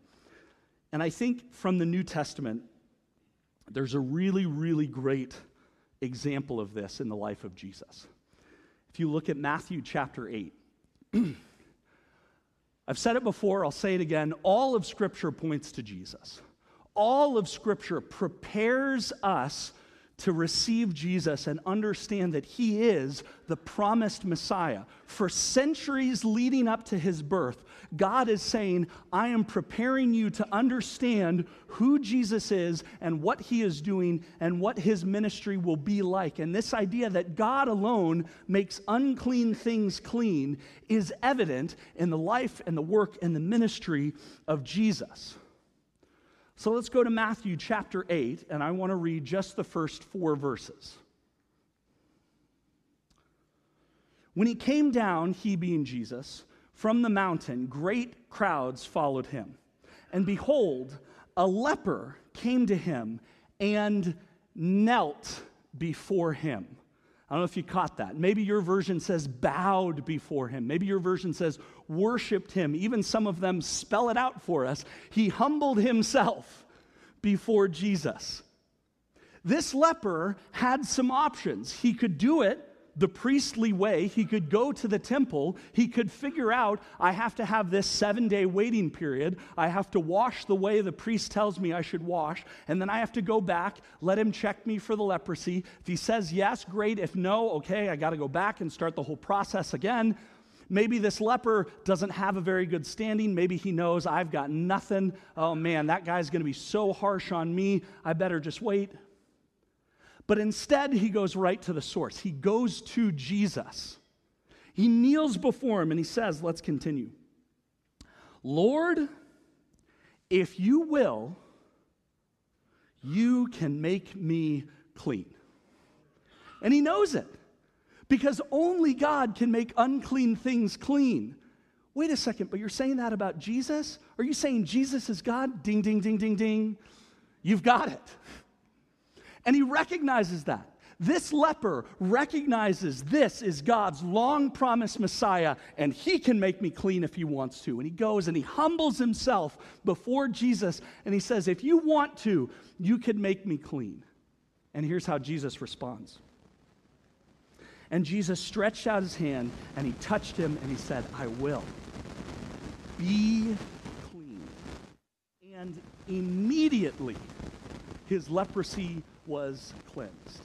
And 0.92 1.02
I 1.02 1.10
think 1.10 1.52
from 1.52 1.78
the 1.78 1.86
New 1.86 2.02
Testament, 2.02 2.62
there's 3.70 3.94
a 3.94 4.00
really, 4.00 4.46
really 4.46 4.86
great 4.86 5.34
example 6.00 6.60
of 6.60 6.74
this 6.74 7.00
in 7.00 7.08
the 7.08 7.16
life 7.16 7.44
of 7.44 7.54
Jesus. 7.54 8.06
If 8.92 9.00
you 9.00 9.10
look 9.10 9.28
at 9.28 9.36
Matthew 9.36 9.80
chapter 9.80 10.28
8, 10.28 10.52
I've 12.88 12.98
said 12.98 13.16
it 13.16 13.24
before, 13.24 13.64
I'll 13.64 13.70
say 13.70 13.94
it 13.94 14.00
again. 14.00 14.34
All 14.42 14.74
of 14.74 14.84
Scripture 14.84 15.32
points 15.32 15.72
to 15.72 15.82
Jesus. 15.82 16.42
All 16.94 17.38
of 17.38 17.48
Scripture 17.48 18.02
prepares 18.02 19.12
us 19.22 19.72
to 20.18 20.32
receive 20.32 20.92
Jesus 20.92 21.46
and 21.46 21.58
understand 21.64 22.34
that 22.34 22.44
he 22.44 22.82
is 22.82 23.24
the 23.48 23.56
promised 23.56 24.24
Messiah. 24.24 24.82
For 25.06 25.28
centuries 25.28 26.24
leading 26.24 26.68
up 26.68 26.84
to 26.86 26.98
his 26.98 27.22
birth, 27.22 27.64
God 27.96 28.28
is 28.28 28.40
saying, 28.40 28.86
I 29.12 29.28
am 29.28 29.44
preparing 29.44 30.14
you 30.14 30.30
to 30.30 30.46
understand 30.50 31.46
who 31.66 31.98
Jesus 31.98 32.50
is 32.50 32.84
and 33.00 33.22
what 33.22 33.40
he 33.40 33.62
is 33.62 33.82
doing 33.82 34.24
and 34.40 34.60
what 34.60 34.78
his 34.78 35.04
ministry 35.04 35.56
will 35.56 35.76
be 35.76 36.02
like. 36.02 36.38
And 36.38 36.54
this 36.54 36.72
idea 36.72 37.10
that 37.10 37.34
God 37.34 37.68
alone 37.68 38.26
makes 38.48 38.80
unclean 38.88 39.54
things 39.54 40.00
clean 40.00 40.58
is 40.88 41.12
evident 41.22 41.76
in 41.96 42.10
the 42.10 42.18
life 42.18 42.62
and 42.66 42.76
the 42.76 42.82
work 42.82 43.18
and 43.20 43.36
the 43.36 43.40
ministry 43.40 44.14
of 44.48 44.64
Jesus. 44.64 45.36
So 46.56 46.70
let's 46.70 46.88
go 46.88 47.02
to 47.02 47.10
Matthew 47.10 47.56
chapter 47.56 48.06
8, 48.08 48.46
and 48.48 48.62
I 48.62 48.70
want 48.70 48.90
to 48.90 48.96
read 48.96 49.24
just 49.24 49.56
the 49.56 49.64
first 49.64 50.04
four 50.04 50.36
verses. 50.36 50.96
When 54.34 54.46
he 54.46 54.54
came 54.54 54.92
down, 54.92 55.32
he 55.32 55.56
being 55.56 55.84
Jesus, 55.84 56.44
from 56.82 57.00
the 57.00 57.08
mountain, 57.08 57.66
great 57.66 58.28
crowds 58.28 58.84
followed 58.84 59.26
him. 59.26 59.54
And 60.12 60.26
behold, 60.26 60.98
a 61.36 61.46
leper 61.46 62.16
came 62.34 62.66
to 62.66 62.76
him 62.76 63.20
and 63.60 64.16
knelt 64.56 65.42
before 65.78 66.32
him. 66.32 66.66
I 67.30 67.34
don't 67.34 67.42
know 67.42 67.44
if 67.44 67.56
you 67.56 67.62
caught 67.62 67.98
that. 67.98 68.16
Maybe 68.16 68.42
your 68.42 68.60
version 68.60 68.98
says 68.98 69.28
bowed 69.28 70.04
before 70.04 70.48
him. 70.48 70.66
Maybe 70.66 70.84
your 70.84 70.98
version 70.98 71.32
says 71.32 71.60
worshiped 71.86 72.50
him. 72.50 72.74
Even 72.74 73.04
some 73.04 73.28
of 73.28 73.38
them 73.38 73.62
spell 73.62 74.08
it 74.08 74.16
out 74.16 74.42
for 74.42 74.66
us. 74.66 74.84
He 75.10 75.28
humbled 75.28 75.78
himself 75.78 76.64
before 77.20 77.68
Jesus. 77.68 78.42
This 79.44 79.72
leper 79.72 80.36
had 80.50 80.84
some 80.84 81.12
options. 81.12 81.72
He 81.72 81.94
could 81.94 82.18
do 82.18 82.42
it 82.42 82.71
the 82.96 83.08
priestly 83.08 83.72
way. 83.72 84.06
He 84.06 84.24
could 84.24 84.50
go 84.50 84.72
to 84.72 84.88
the 84.88 84.98
temple. 84.98 85.56
He 85.72 85.88
could 85.88 86.10
figure 86.10 86.52
out, 86.52 86.80
I 87.00 87.12
have 87.12 87.34
to 87.36 87.44
have 87.44 87.70
this 87.70 87.86
seven 87.86 88.28
day 88.28 88.46
waiting 88.46 88.90
period. 88.90 89.38
I 89.56 89.68
have 89.68 89.90
to 89.92 90.00
wash 90.00 90.44
the 90.44 90.54
way 90.54 90.80
the 90.80 90.92
priest 90.92 91.30
tells 91.30 91.58
me 91.58 91.72
I 91.72 91.82
should 91.82 92.02
wash. 92.02 92.44
And 92.68 92.80
then 92.80 92.90
I 92.90 92.98
have 92.98 93.12
to 93.12 93.22
go 93.22 93.40
back, 93.40 93.78
let 94.00 94.18
him 94.18 94.32
check 94.32 94.66
me 94.66 94.78
for 94.78 94.96
the 94.96 95.02
leprosy. 95.02 95.64
If 95.80 95.86
he 95.86 95.96
says 95.96 96.32
yes, 96.32 96.64
great. 96.64 96.98
If 96.98 97.16
no, 97.16 97.50
okay, 97.52 97.88
I 97.88 97.96
got 97.96 98.10
to 98.10 98.16
go 98.16 98.28
back 98.28 98.60
and 98.60 98.70
start 98.70 98.94
the 98.94 99.02
whole 99.02 99.16
process 99.16 99.74
again. 99.74 100.16
Maybe 100.68 100.98
this 100.98 101.20
leper 101.20 101.66
doesn't 101.84 102.10
have 102.10 102.36
a 102.36 102.40
very 102.40 102.64
good 102.66 102.86
standing. 102.86 103.34
Maybe 103.34 103.56
he 103.56 103.72
knows 103.72 104.06
I've 104.06 104.30
got 104.30 104.50
nothing. 104.50 105.12
Oh 105.36 105.54
man, 105.54 105.86
that 105.88 106.04
guy's 106.04 106.30
going 106.30 106.40
to 106.40 106.46
be 106.46 106.52
so 106.52 106.92
harsh 106.92 107.30
on 107.32 107.54
me. 107.54 107.82
I 108.04 108.12
better 108.14 108.40
just 108.40 108.62
wait. 108.62 108.92
But 110.26 110.38
instead, 110.38 110.92
he 110.92 111.08
goes 111.08 111.36
right 111.36 111.60
to 111.62 111.72
the 111.72 111.82
source. 111.82 112.18
He 112.18 112.30
goes 112.30 112.80
to 112.82 113.12
Jesus. 113.12 113.98
He 114.72 114.88
kneels 114.88 115.36
before 115.36 115.82
him 115.82 115.90
and 115.90 115.98
he 115.98 116.04
says, 116.04 116.42
Let's 116.42 116.60
continue. 116.60 117.10
Lord, 118.42 119.08
if 120.30 120.58
you 120.58 120.80
will, 120.80 121.36
you 123.02 123.48
can 123.48 123.80
make 123.80 124.16
me 124.16 124.64
clean. 124.94 125.26
And 126.62 126.72
he 126.72 126.80
knows 126.80 127.14
it 127.14 127.26
because 128.08 128.40
only 128.50 128.94
God 128.94 129.34
can 129.34 129.50
make 129.50 129.72
unclean 129.76 130.36
things 130.36 130.76
clean. 130.76 131.36
Wait 131.94 132.10
a 132.10 132.16
second, 132.16 132.50
but 132.50 132.58
you're 132.58 132.68
saying 132.68 132.96
that 132.96 133.12
about 133.12 133.38
Jesus? 133.38 133.98
Are 134.16 134.24
you 134.24 134.32
saying 134.32 134.64
Jesus 134.64 135.10
is 135.10 135.20
God? 135.20 135.62
Ding, 135.62 135.82
ding, 135.82 136.00
ding, 136.00 136.16
ding, 136.16 136.36
ding. 136.36 136.76
You've 137.42 137.62
got 137.62 137.88
it. 137.88 138.00
And 139.44 139.56
he 139.56 139.62
recognizes 139.62 140.44
that. 140.44 140.68
This 141.00 141.32
leper 141.32 141.84
recognizes 141.98 143.02
this 143.02 143.42
is 143.42 143.60
God's 143.60 144.02
long 144.04 144.52
promised 144.52 145.00
Messiah, 145.00 145.56
and 145.76 145.92
he 145.92 146.20
can 146.20 146.38
make 146.38 146.62
me 146.62 146.70
clean 146.70 147.02
if 147.02 147.14
he 147.14 147.24
wants 147.24 147.60
to. 147.62 147.80
And 147.80 147.84
he 147.84 147.90
goes 147.90 148.28
and 148.28 148.36
he 148.36 148.42
humbles 148.42 148.98
himself 148.98 149.58
before 149.84 150.28
Jesus, 150.28 150.80
and 151.04 151.12
he 151.12 151.18
says, 151.18 151.48
If 151.48 151.64
you 151.64 151.78
want 151.78 152.16
to, 152.18 152.48
you 152.78 152.98
can 152.98 153.20
make 153.20 153.44
me 153.44 153.58
clean. 153.58 154.04
And 154.74 154.86
here's 154.86 155.04
how 155.04 155.18
Jesus 155.18 155.60
responds. 155.60 156.18
And 157.90 158.06
Jesus 158.06 158.40
stretched 158.40 158.86
out 158.86 159.02
his 159.02 159.14
hand 159.14 159.50
and 159.76 159.86
he 159.86 159.92
touched 159.94 160.36
him 160.36 160.58
and 160.62 160.70
he 160.70 160.78
said, 160.78 161.04
I 161.18 161.26
will. 161.26 161.62
Be 162.98 163.54
clean. 164.10 164.40
And 165.54 165.78
immediately 166.08 167.16
his 168.06 168.30
leprosy 168.30 169.02
was 169.26 169.72
cleansed. 169.92 170.42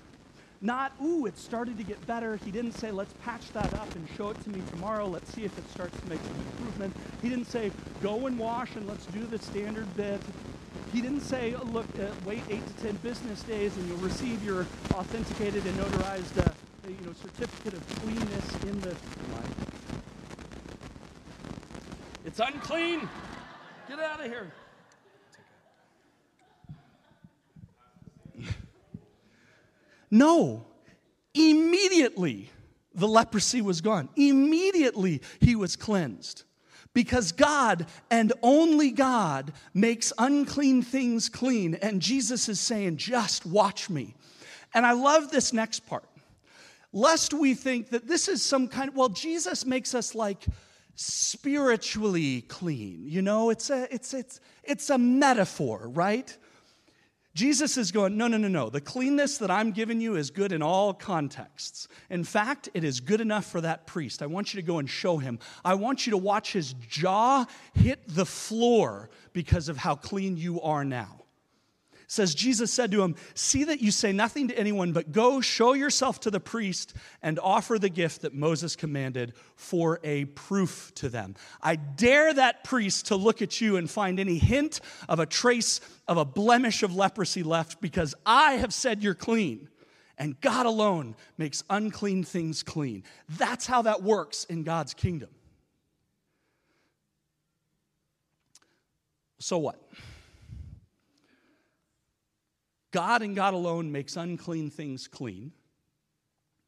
not, 0.61 0.91
ooh, 1.03 1.25
it 1.25 1.37
started 1.37 1.77
to 1.77 1.83
get 1.83 2.05
better. 2.07 2.37
He 2.37 2.51
didn't 2.51 2.71
say, 2.73 2.91
let's 2.91 3.13
patch 3.23 3.51
that 3.53 3.71
up 3.75 3.93
and 3.95 4.07
show 4.17 4.29
it 4.29 4.43
to 4.43 4.49
me 4.49 4.61
tomorrow. 4.71 5.05
Let's 5.05 5.31
see 5.33 5.43
if 5.43 5.57
it 5.57 5.69
starts 5.69 5.99
to 5.99 6.09
make 6.09 6.19
some 6.21 6.35
improvement. 6.35 6.95
He 7.21 7.29
didn't 7.29 7.45
say, 7.45 7.71
go 8.01 8.27
and 8.27 8.37
wash 8.39 8.75
and 8.75 8.87
let's 8.87 9.05
do 9.07 9.25
the 9.25 9.37
standard 9.37 9.87
bit. 9.95 10.21
He 10.93 11.01
didn't 11.01 11.21
say, 11.21 11.55
look, 11.71 11.85
uh, 11.99 12.07
wait 12.25 12.41
eight 12.49 12.65
to 12.65 12.73
ten 12.83 12.95
business 12.97 13.43
days 13.43 13.75
and 13.77 13.87
you'll 13.87 13.97
receive 13.97 14.43
your 14.43 14.65
authenticated 14.93 15.65
and 15.65 15.77
notarized 15.77 16.37
uh, 16.39 16.51
you 16.87 17.05
know, 17.05 17.13
certificate 17.13 17.73
of 17.73 17.87
cleanness 18.01 18.63
in 18.63 18.79
the 18.81 18.89
line. 18.89 19.55
It's 22.25 22.39
unclean. 22.39 23.07
Get 23.87 23.99
out 23.99 24.19
of 24.19 24.25
here. 24.25 24.51
No. 30.09 30.65
Immediately, 31.33 32.49
the 32.93 33.07
leprosy 33.07 33.61
was 33.61 33.81
gone. 33.81 34.09
Immediately, 34.15 35.21
he 35.39 35.55
was 35.55 35.75
cleansed. 35.75 36.43
Because 36.93 37.31
God 37.31 37.85
and 38.09 38.33
only 38.41 38.89
God 38.89 39.53
makes 39.73 40.11
unclean 40.17 40.81
things 40.81 41.29
clean. 41.29 41.75
And 41.75 42.01
Jesus 42.01 42.49
is 42.49 42.59
saying, 42.59 42.97
just 42.97 43.45
watch 43.45 43.89
me. 43.89 44.15
And 44.73 44.85
I 44.85 44.93
love 44.93 45.29
this 45.29 45.53
next 45.53 45.81
part. 45.81 46.05
Lest 46.91 47.33
we 47.33 47.53
think 47.53 47.89
that 47.89 48.07
this 48.07 48.27
is 48.27 48.43
some 48.43 48.67
kind 48.67 48.89
of, 48.89 48.95
well, 48.95 49.09
Jesus 49.09 49.65
makes 49.65 49.93
us 49.93 50.15
like 50.15 50.45
spiritually 50.95 52.41
clean. 52.41 53.03
You 53.05 53.21
know, 53.21 53.51
it's 53.51 53.69
a, 53.69 53.93
it's, 53.93 54.15
it's, 54.15 54.39
it's 54.63 54.89
a 54.89 54.97
metaphor, 54.97 55.89
right? 55.89 56.35
Jesus 57.37 57.77
is 57.77 57.91
going, 57.91 58.17
no, 58.17 58.27
no, 58.27 58.37
no, 58.37 58.47
no. 58.47 58.67
The 58.71 58.81
cleanness 58.81 59.37
that 59.37 59.51
I'm 59.51 59.71
giving 59.71 60.01
you 60.01 60.15
is 60.15 60.31
good 60.31 60.51
in 60.51 60.63
all 60.63 60.91
contexts. 60.91 61.87
In 62.09 62.23
fact, 62.23 62.67
it 62.73 62.83
is 62.83 62.99
good 62.99 63.21
enough 63.21 63.45
for 63.45 63.61
that 63.61 63.85
priest. 63.85 64.23
I 64.23 64.25
want 64.25 64.55
you 64.55 64.59
to 64.59 64.65
go 64.65 64.79
and 64.79 64.89
show 64.89 65.19
him. 65.19 65.37
I 65.63 65.75
want 65.75 66.07
you 66.07 66.11
to 66.11 66.17
watch 66.17 66.51
his 66.51 66.73
jaw 66.73 67.45
hit 67.75 67.99
the 68.07 68.25
floor 68.25 69.11
because 69.33 69.69
of 69.69 69.77
how 69.77 69.93
clean 69.93 70.35
you 70.35 70.59
are 70.61 70.83
now 70.83 71.26
says 72.07 72.33
Jesus 72.33 72.71
said 72.71 72.91
to 72.91 73.03
him, 73.03 73.15
"See 73.33 73.65
that 73.65 73.81
you 73.81 73.91
say 73.91 74.13
nothing 74.13 74.47
to 74.47 74.57
anyone, 74.57 74.93
but 74.93 75.11
go 75.11 75.41
show 75.41 75.73
yourself 75.73 76.21
to 76.21 76.31
the 76.31 76.39
priest 76.39 76.93
and 77.21 77.37
offer 77.37 77.77
the 77.77 77.89
gift 77.89 78.21
that 78.21 78.33
Moses 78.33 78.75
commanded 78.75 79.33
for 79.55 79.99
a 80.03 80.25
proof 80.25 80.93
to 80.95 81.09
them." 81.09 81.35
I 81.61 81.75
dare 81.75 82.33
that 82.33 82.63
priest 82.63 83.07
to 83.07 83.15
look 83.15 83.41
at 83.41 83.59
you 83.59 83.75
and 83.75 83.89
find 83.89 84.19
any 84.19 84.37
hint 84.37 84.79
of 85.09 85.19
a 85.19 85.25
trace 85.25 85.81
of 86.07 86.17
a 86.17 86.25
blemish 86.25 86.81
of 86.81 86.95
leprosy 86.95 87.43
left 87.43 87.81
because 87.81 88.15
I 88.25 88.53
have 88.53 88.73
said 88.73 89.03
you're 89.03 89.13
clean. 89.13 89.69
And 90.17 90.39
God 90.41 90.65
alone 90.65 91.15
makes 91.37 91.63
unclean 91.69 92.23
things 92.23 92.63
clean. 92.63 93.03
That's 93.29 93.67
how 93.67 93.83
that 93.83 94.01
works 94.01 94.45
in 94.45 94.63
God's 94.63 94.95
kingdom. 94.95 95.29
So 99.39 99.59
what? 99.59 99.79
God 102.91 103.21
and 103.21 103.35
God 103.35 103.53
alone 103.53 103.91
makes 103.91 104.15
unclean 104.15 104.69
things 104.69 105.07
clean. 105.07 105.51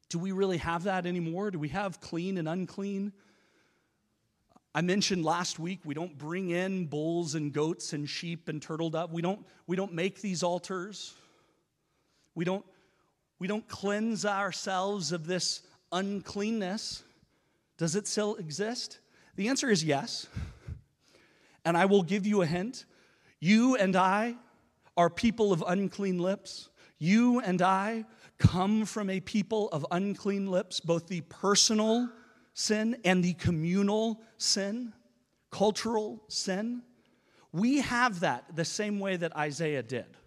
Do 0.10 0.20
we 0.20 0.32
really 0.32 0.58
have 0.58 0.84
that 0.84 1.06
anymore? 1.06 1.52
Do 1.52 1.60
we 1.60 1.70
have 1.70 2.02
clean 2.02 2.38
and 2.38 2.48
unclean? 2.48 3.14
I 4.74 4.82
mentioned 4.82 5.24
last 5.24 5.60
week 5.60 5.80
we 5.84 5.94
don't 5.94 6.18
bring 6.18 6.50
in 6.50 6.86
bulls 6.86 7.36
and 7.36 7.54
goats 7.54 7.94
and 7.94 8.08
sheep 8.10 8.50
and 8.50 8.62
turtle 8.62 8.90
dove. 8.90 9.12
We 9.12 9.22
don't, 9.22 9.46
we 9.68 9.76
don't 9.76 9.94
make 9.94 10.22
these 10.22 10.44
altars. 10.44 11.14
We 12.36 12.46
don't, 12.46 12.66
we 13.40 13.48
don't 13.48 13.68
cleanse 13.68 14.26
ourselves 14.26 15.12
of 15.12 15.26
this 15.26 15.62
uncleanness. 15.92 17.04
Does 17.78 17.96
it 17.96 18.08
still 18.08 18.36
exist? 18.36 19.00
The 19.36 19.48
answer 19.48 19.70
is 19.70 19.84
yes. 19.84 20.28
And 21.66 21.78
I 21.78 21.86
will 21.86 22.04
give 22.04 22.26
you 22.26 22.42
a 22.42 22.46
hint. 22.46 22.86
You 23.40 23.76
and 23.76 23.96
I 23.96 24.36
are 25.00 25.10
people 25.10 25.54
of 25.54 25.64
unclean 25.66 26.20
lips. 26.20 26.68
You 26.98 27.40
and 27.40 27.62
I 27.62 28.04
come 28.38 28.84
from 28.86 29.10
a 29.10 29.22
people 29.22 29.70
of 29.70 29.86
unclean 29.92 30.52
lips, 30.52 30.82
both 30.82 31.08
the 31.08 31.22
personal 31.22 32.10
sin 32.54 32.98
and 33.06 33.24
the 33.24 33.34
communal 33.36 34.20
sin, 34.38 34.92
cultural 35.52 36.22
sin. 36.28 36.82
We 37.54 37.80
have 37.80 38.20
that 38.20 38.58
the 38.58 38.66
same 38.66 39.00
way 39.00 39.16
that 39.16 39.34
Isaiah 39.38 39.84
did. 39.84 40.18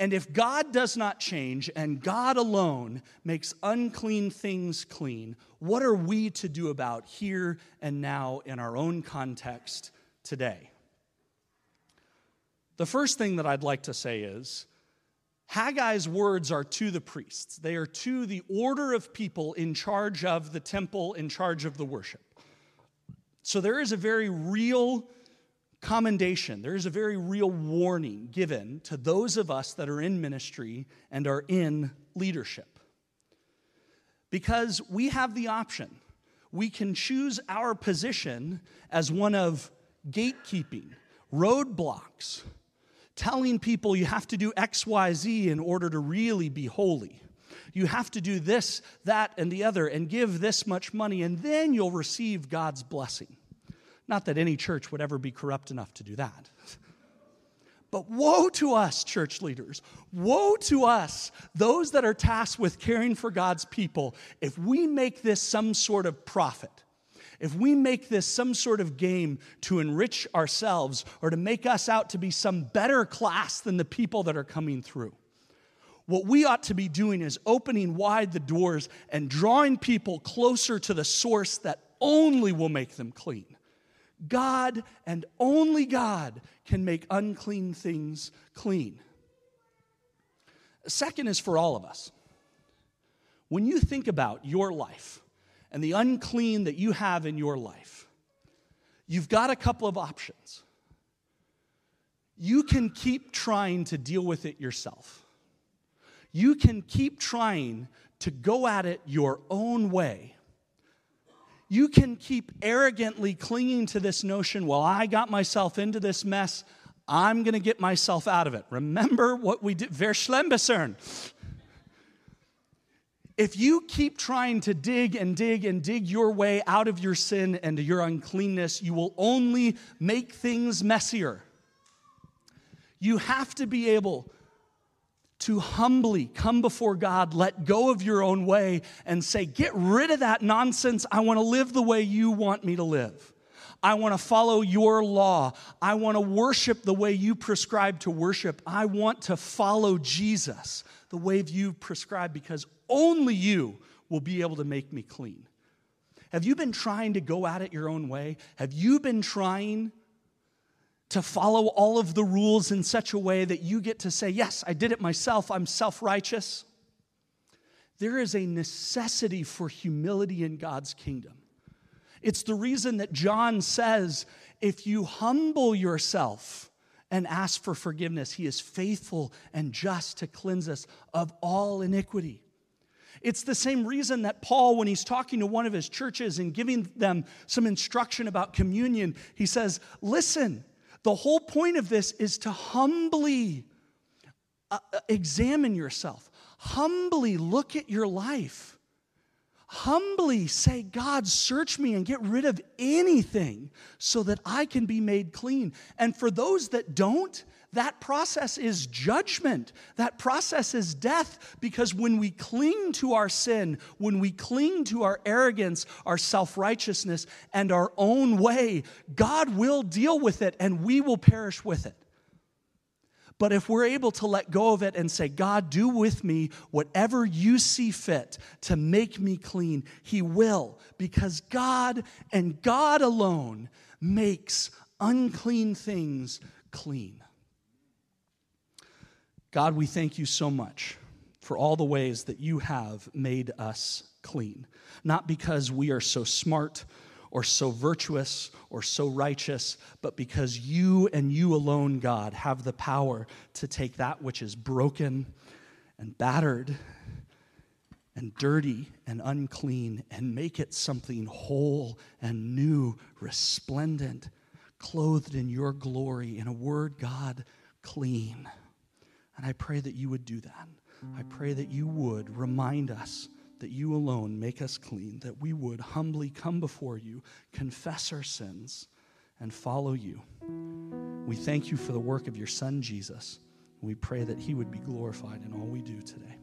And 0.00 0.12
if 0.12 0.32
God 0.32 0.72
does 0.72 0.96
not 0.96 1.20
change 1.20 1.70
and 1.76 2.02
God 2.02 2.36
alone 2.36 3.02
makes 3.22 3.54
unclean 3.62 4.32
things 4.32 4.84
clean, 4.84 5.36
what 5.60 5.84
are 5.84 5.94
we 5.94 6.30
to 6.30 6.48
do 6.48 6.70
about 6.70 7.06
here 7.06 7.58
and 7.80 8.00
now 8.00 8.40
in 8.44 8.58
our 8.58 8.76
own 8.76 9.02
context 9.02 9.92
today? 10.24 10.71
The 12.82 12.86
first 12.86 13.16
thing 13.16 13.36
that 13.36 13.46
I'd 13.46 13.62
like 13.62 13.82
to 13.82 13.94
say 13.94 14.22
is 14.22 14.66
Haggai's 15.52 16.08
words 16.08 16.50
are 16.50 16.64
to 16.64 16.90
the 16.90 17.00
priests, 17.00 17.58
they 17.58 17.76
are 17.76 17.86
to 17.86 18.26
the 18.26 18.42
order 18.48 18.92
of 18.92 19.14
people 19.14 19.52
in 19.52 19.72
charge 19.72 20.24
of 20.24 20.52
the 20.52 20.58
temple, 20.58 21.14
in 21.14 21.28
charge 21.28 21.64
of 21.64 21.76
the 21.76 21.84
worship. 21.84 22.22
So 23.42 23.60
there 23.60 23.78
is 23.78 23.92
a 23.92 23.96
very 23.96 24.30
real 24.30 25.04
commendation, 25.80 26.60
there 26.60 26.74
is 26.74 26.84
a 26.84 26.90
very 26.90 27.16
real 27.16 27.52
warning 27.52 28.26
given 28.32 28.80
to 28.80 28.96
those 28.96 29.36
of 29.36 29.48
us 29.48 29.74
that 29.74 29.88
are 29.88 30.00
in 30.00 30.20
ministry 30.20 30.88
and 31.12 31.28
are 31.28 31.44
in 31.46 31.92
leadership. 32.16 32.80
Because 34.28 34.82
we 34.90 35.10
have 35.10 35.36
the 35.36 35.46
option. 35.46 36.00
We 36.50 36.68
can 36.68 36.94
choose 36.94 37.38
our 37.48 37.76
position 37.76 38.60
as 38.90 39.12
one 39.12 39.36
of 39.36 39.70
gatekeeping, 40.10 40.94
roadblocks, 41.32 42.42
telling 43.16 43.58
people 43.58 43.94
you 43.94 44.04
have 44.04 44.26
to 44.28 44.36
do 44.36 44.52
XYZ 44.52 45.46
in 45.46 45.58
order 45.58 45.88
to 45.90 45.98
really 45.98 46.48
be 46.48 46.66
holy. 46.66 47.20
You 47.72 47.86
have 47.86 48.10
to 48.12 48.20
do 48.20 48.38
this, 48.38 48.82
that, 49.04 49.32
and 49.38 49.50
the 49.50 49.64
other, 49.64 49.86
and 49.86 50.08
give 50.08 50.40
this 50.40 50.66
much 50.66 50.92
money, 50.92 51.22
and 51.22 51.38
then 51.38 51.72
you'll 51.72 51.90
receive 51.90 52.48
God's 52.48 52.82
blessing. 52.82 53.36
Not 54.08 54.26
that 54.26 54.36
any 54.36 54.56
church 54.56 54.92
would 54.92 55.00
ever 55.00 55.18
be 55.18 55.30
corrupt 55.30 55.70
enough 55.70 55.92
to 55.94 56.04
do 56.04 56.16
that. 56.16 56.50
But 57.90 58.08
woe 58.08 58.48
to 58.48 58.72
us, 58.72 59.04
church 59.04 59.42
leaders. 59.42 59.82
Woe 60.14 60.56
to 60.60 60.84
us, 60.84 61.30
those 61.54 61.90
that 61.90 62.06
are 62.06 62.14
tasked 62.14 62.58
with 62.58 62.78
caring 62.78 63.14
for 63.14 63.30
God's 63.30 63.66
people, 63.66 64.16
if 64.40 64.56
we 64.56 64.86
make 64.86 65.20
this 65.20 65.42
some 65.42 65.74
sort 65.74 66.06
of 66.06 66.24
profit 66.24 66.81
if 67.42 67.56
we 67.56 67.74
make 67.74 68.08
this 68.08 68.24
some 68.24 68.54
sort 68.54 68.80
of 68.80 68.96
game 68.96 69.40
to 69.62 69.80
enrich 69.80 70.28
ourselves 70.32 71.04
or 71.20 71.28
to 71.28 71.36
make 71.36 71.66
us 71.66 71.88
out 71.88 72.10
to 72.10 72.18
be 72.18 72.30
some 72.30 72.62
better 72.62 73.04
class 73.04 73.60
than 73.60 73.76
the 73.76 73.84
people 73.84 74.22
that 74.22 74.36
are 74.36 74.44
coming 74.44 74.80
through, 74.80 75.12
what 76.06 76.24
we 76.24 76.44
ought 76.44 76.62
to 76.64 76.74
be 76.74 76.88
doing 76.88 77.20
is 77.20 77.40
opening 77.44 77.96
wide 77.96 78.30
the 78.32 78.38
doors 78.38 78.88
and 79.08 79.28
drawing 79.28 79.76
people 79.76 80.20
closer 80.20 80.78
to 80.78 80.94
the 80.94 81.02
source 81.02 81.58
that 81.58 81.80
only 82.00 82.52
will 82.52 82.68
make 82.68 82.94
them 82.94 83.10
clean. 83.10 83.56
God 84.28 84.84
and 85.04 85.24
only 85.40 85.84
God 85.84 86.40
can 86.64 86.84
make 86.84 87.06
unclean 87.10 87.74
things 87.74 88.30
clean. 88.54 89.00
Second 90.86 91.26
is 91.26 91.40
for 91.40 91.58
all 91.58 91.74
of 91.74 91.84
us. 91.84 92.12
When 93.48 93.66
you 93.66 93.80
think 93.80 94.06
about 94.06 94.46
your 94.46 94.72
life, 94.72 95.21
and 95.72 95.82
the 95.82 95.92
unclean 95.92 96.64
that 96.64 96.76
you 96.76 96.92
have 96.92 97.26
in 97.26 97.38
your 97.38 97.56
life, 97.56 98.06
you've 99.08 99.28
got 99.28 99.50
a 99.50 99.56
couple 99.56 99.88
of 99.88 99.98
options. 99.98 100.62
You 102.36 102.62
can 102.62 102.90
keep 102.90 103.32
trying 103.32 103.84
to 103.84 103.98
deal 103.98 104.22
with 104.22 104.44
it 104.44 104.60
yourself. 104.60 105.26
You 106.30 106.54
can 106.54 106.82
keep 106.82 107.18
trying 107.18 107.88
to 108.20 108.30
go 108.30 108.66
at 108.66 108.86
it 108.86 109.00
your 109.06 109.40
own 109.50 109.90
way. 109.90 110.36
You 111.68 111.88
can 111.88 112.16
keep 112.16 112.52
arrogantly 112.60 113.32
clinging 113.34 113.86
to 113.86 114.00
this 114.00 114.22
notion, 114.22 114.66
well, 114.66 114.82
I 114.82 115.06
got 115.06 115.30
myself 115.30 115.78
into 115.78 116.00
this 116.00 116.22
mess. 116.24 116.64
I'm 117.08 117.44
going 117.44 117.54
to 117.54 117.60
get 117.60 117.80
myself 117.80 118.28
out 118.28 118.46
of 118.46 118.54
it. 118.54 118.66
Remember 118.70 119.34
what 119.34 119.62
we 119.62 119.74
did, 119.74 119.90
Verschlimmbessern 119.90 120.96
if 123.42 123.56
you 123.56 123.80
keep 123.88 124.16
trying 124.18 124.60
to 124.60 124.72
dig 124.72 125.16
and 125.16 125.36
dig 125.36 125.64
and 125.64 125.82
dig 125.82 126.06
your 126.06 126.30
way 126.30 126.62
out 126.68 126.86
of 126.86 127.00
your 127.00 127.16
sin 127.16 127.56
and 127.56 127.76
your 127.76 128.00
uncleanness, 128.00 128.80
you 128.80 128.94
will 128.94 129.12
only 129.18 129.76
make 129.98 130.32
things 130.32 130.84
messier. 130.84 131.42
You 133.00 133.18
have 133.18 133.52
to 133.56 133.66
be 133.66 133.90
able 133.90 134.32
to 135.40 135.58
humbly 135.58 136.26
come 136.26 136.62
before 136.62 136.94
God, 136.94 137.34
let 137.34 137.64
go 137.64 137.90
of 137.90 138.00
your 138.00 138.22
own 138.22 138.46
way, 138.46 138.82
and 139.04 139.24
say, 139.24 139.44
Get 139.44 139.72
rid 139.74 140.12
of 140.12 140.20
that 140.20 140.42
nonsense. 140.42 141.04
I 141.10 141.18
want 141.18 141.38
to 141.38 141.44
live 141.44 141.72
the 141.72 141.82
way 141.82 142.02
you 142.02 142.30
want 142.30 142.64
me 142.64 142.76
to 142.76 142.84
live. 142.84 143.31
I 143.82 143.94
want 143.94 144.14
to 144.14 144.18
follow 144.18 144.60
your 144.60 145.04
law. 145.04 145.52
I 145.80 145.94
want 145.94 146.16
to 146.16 146.20
worship 146.20 146.82
the 146.82 146.94
way 146.94 147.12
you 147.12 147.34
prescribe 147.34 148.00
to 148.00 148.10
worship. 148.10 148.62
I 148.66 148.86
want 148.86 149.22
to 149.22 149.36
follow 149.36 149.98
Jesus 149.98 150.84
the 151.08 151.16
way 151.16 151.42
you 151.42 151.72
prescribe 151.72 152.32
because 152.32 152.64
only 152.88 153.34
you 153.34 153.78
will 154.08 154.20
be 154.20 154.42
able 154.42 154.56
to 154.56 154.64
make 154.64 154.92
me 154.92 155.02
clean. 155.02 155.48
Have 156.30 156.44
you 156.44 156.54
been 156.54 156.72
trying 156.72 157.14
to 157.14 157.20
go 157.20 157.46
at 157.46 157.60
it 157.60 157.72
your 157.72 157.88
own 157.88 158.08
way? 158.08 158.36
Have 158.56 158.72
you 158.72 159.00
been 159.00 159.20
trying 159.20 159.92
to 161.10 161.20
follow 161.20 161.66
all 161.66 161.98
of 161.98 162.14
the 162.14 162.24
rules 162.24 162.70
in 162.70 162.82
such 162.82 163.12
a 163.12 163.18
way 163.18 163.44
that 163.44 163.60
you 163.60 163.80
get 163.80 163.98
to 164.00 164.10
say, 164.10 164.30
Yes, 164.30 164.64
I 164.66 164.72
did 164.72 164.92
it 164.92 165.00
myself, 165.00 165.50
I'm 165.50 165.66
self 165.66 166.02
righteous? 166.02 166.64
There 167.98 168.18
is 168.18 168.34
a 168.34 168.46
necessity 168.46 169.42
for 169.42 169.68
humility 169.68 170.42
in 170.42 170.56
God's 170.56 170.94
kingdom. 170.94 171.34
It's 172.22 172.42
the 172.42 172.54
reason 172.54 172.98
that 172.98 173.12
John 173.12 173.60
says, 173.60 174.26
If 174.60 174.86
you 174.86 175.04
humble 175.04 175.74
yourself, 175.74 176.70
and 177.12 177.26
ask 177.26 177.62
for 177.62 177.74
forgiveness. 177.74 178.32
He 178.32 178.46
is 178.46 178.58
faithful 178.58 179.32
and 179.52 179.70
just 179.70 180.16
to 180.18 180.26
cleanse 180.26 180.66
us 180.66 180.86
of 181.12 181.30
all 181.42 181.82
iniquity. 181.82 182.40
It's 183.20 183.44
the 183.44 183.54
same 183.54 183.86
reason 183.86 184.22
that 184.22 184.40
Paul, 184.40 184.76
when 184.76 184.88
he's 184.88 185.04
talking 185.04 185.40
to 185.40 185.46
one 185.46 185.66
of 185.66 185.74
his 185.74 185.90
churches 185.90 186.38
and 186.38 186.54
giving 186.54 186.90
them 186.96 187.26
some 187.46 187.66
instruction 187.66 188.28
about 188.28 188.54
communion, 188.54 189.14
he 189.34 189.44
says, 189.44 189.78
Listen, 190.00 190.64
the 191.02 191.14
whole 191.14 191.38
point 191.38 191.76
of 191.76 191.90
this 191.90 192.12
is 192.12 192.38
to 192.38 192.50
humbly 192.50 193.64
uh, 194.70 194.78
uh, 194.92 195.00
examine 195.08 195.74
yourself, 195.74 196.30
humbly 196.56 197.36
look 197.36 197.76
at 197.76 197.90
your 197.90 198.06
life, 198.06 198.71
humbly 199.72 200.46
say, 200.46 200.82
God, 200.82 201.26
search 201.26 201.78
me 201.78 201.94
and 201.94 202.04
get 202.04 202.20
rid 202.20 202.44
of 202.44 202.60
anything 202.78 203.70
so 203.96 204.22
that 204.24 204.38
I 204.44 204.66
can 204.66 204.84
be 204.84 205.00
made 205.00 205.32
clean. 205.32 205.72
And 205.98 206.14
for 206.14 206.30
those 206.30 206.68
that 206.68 206.94
don't, 206.94 207.42
that 207.72 207.98
process 207.98 208.58
is 208.58 208.86
judgment. 208.86 209.72
That 209.96 210.18
process 210.18 210.74
is 210.74 210.94
death 210.94 211.56
because 211.60 211.94
when 211.94 212.18
we 212.18 212.30
cling 212.30 212.92
to 212.92 213.14
our 213.14 213.30
sin, 213.30 213.78
when 213.96 214.20
we 214.20 214.30
cling 214.30 214.84
to 214.84 215.04
our 215.04 215.22
arrogance, 215.24 215.86
our 216.04 216.18
self 216.18 216.58
righteousness, 216.58 217.26
and 217.54 217.72
our 217.72 217.94
own 217.96 218.36
way, 218.36 218.82
God 219.16 219.56
will 219.56 219.82
deal 219.82 220.20
with 220.20 220.42
it 220.42 220.54
and 220.60 220.84
we 220.84 221.00
will 221.00 221.16
perish 221.16 221.64
with 221.64 221.86
it. 221.86 221.96
But 223.42 223.52
if 223.52 223.68
we're 223.68 223.86
able 223.86 224.12
to 224.12 224.28
let 224.28 224.52
go 224.52 224.72
of 224.72 224.84
it 224.84 224.94
and 224.94 225.10
say, 225.10 225.26
God, 225.26 225.68
do 225.68 225.88
with 225.88 226.22
me 226.22 226.50
whatever 226.70 227.26
you 227.26 227.58
see 227.58 227.90
fit 227.90 228.38
to 228.60 228.76
make 228.76 229.18
me 229.18 229.36
clean, 229.36 229.82
He 230.04 230.22
will, 230.22 230.78
because 230.96 231.40
God 231.40 232.04
and 232.30 232.62
God 232.62 233.02
alone 233.02 233.68
makes 234.00 234.70
unclean 235.00 235.74
things 235.74 236.38
clean. 236.70 237.20
God, 239.50 239.74
we 239.74 239.86
thank 239.86 240.18
you 240.18 240.24
so 240.24 240.48
much 240.48 240.96
for 241.40 241.58
all 241.58 241.74
the 241.74 241.82
ways 241.82 242.22
that 242.26 242.38
you 242.38 242.60
have 242.60 243.08
made 243.12 243.50
us 243.58 244.04
clean. 244.22 244.68
Not 245.02 245.26
because 245.26 245.68
we 245.68 245.90
are 245.90 246.00
so 246.00 246.22
smart 246.22 246.84
or 247.32 247.42
so 247.42 247.70
virtuous 247.70 248.50
or 248.68 248.82
so 248.82 249.08
righteous, 249.08 249.78
but 250.02 250.16
because 250.16 250.58
you 250.58 251.08
and 251.14 251.32
you 251.32 251.54
alone, 251.54 251.98
God, 251.98 252.34
have 252.34 252.62
the 252.62 252.74
power 252.74 253.26
to 253.54 253.66
take 253.66 253.96
that 253.96 254.22
which 254.22 254.42
is 254.42 254.54
broken 254.54 255.24
and 255.98 256.16
battered 256.18 256.76
and 258.14 258.34
dirty 258.36 258.86
and 259.06 259.22
unclean 259.24 260.04
and 260.10 260.34
make 260.34 260.60
it 260.60 260.74
something 260.74 261.24
whole 261.24 261.98
and 262.20 262.54
new, 262.54 262.98
resplendent, 263.18 264.28
clothed 264.78 265.34
in 265.34 265.48
your 265.48 265.72
glory. 265.72 266.38
In 266.38 266.48
a 266.48 266.52
word, 266.52 266.96
God, 266.98 267.46
clean. 267.80 268.46
And 269.38 269.46
I 269.46 269.54
pray 269.54 269.80
that 269.80 269.94
you 269.94 270.10
would 270.10 270.26
do 270.26 270.40
that. 270.40 270.68
I 271.18 271.22
pray 271.22 271.54
that 271.54 271.68
you 271.68 271.88
would 271.88 272.36
remind 272.36 272.90
us 272.90 273.28
that 273.62 273.70
you 273.70 273.94
alone 273.94 274.40
make 274.40 274.60
us 274.60 274.76
clean, 274.76 275.20
that 275.20 275.40
we 275.40 275.52
would 275.52 275.78
humbly 275.78 276.28
come 276.28 276.58
before 276.58 276.98
you, 276.98 277.22
confess 277.52 278.12
our 278.12 278.24
sins, 278.24 278.88
and 279.38 279.54
follow 279.54 279.92
you. 279.92 280.20
We 281.28 281.36
thank 281.36 281.70
you 281.70 281.76
for 281.76 281.92
the 281.92 282.00
work 282.00 282.26
of 282.26 282.36
your 282.36 282.48
Son, 282.48 282.82
Jesus. 282.82 283.38
We 283.80 283.94
pray 283.94 284.24
that 284.24 284.40
he 284.40 284.54
would 284.54 284.72
be 284.72 284.78
glorified 284.78 285.44
in 285.44 285.52
all 285.52 285.66
we 285.66 285.80
do 285.80 286.02
today. 286.02 286.41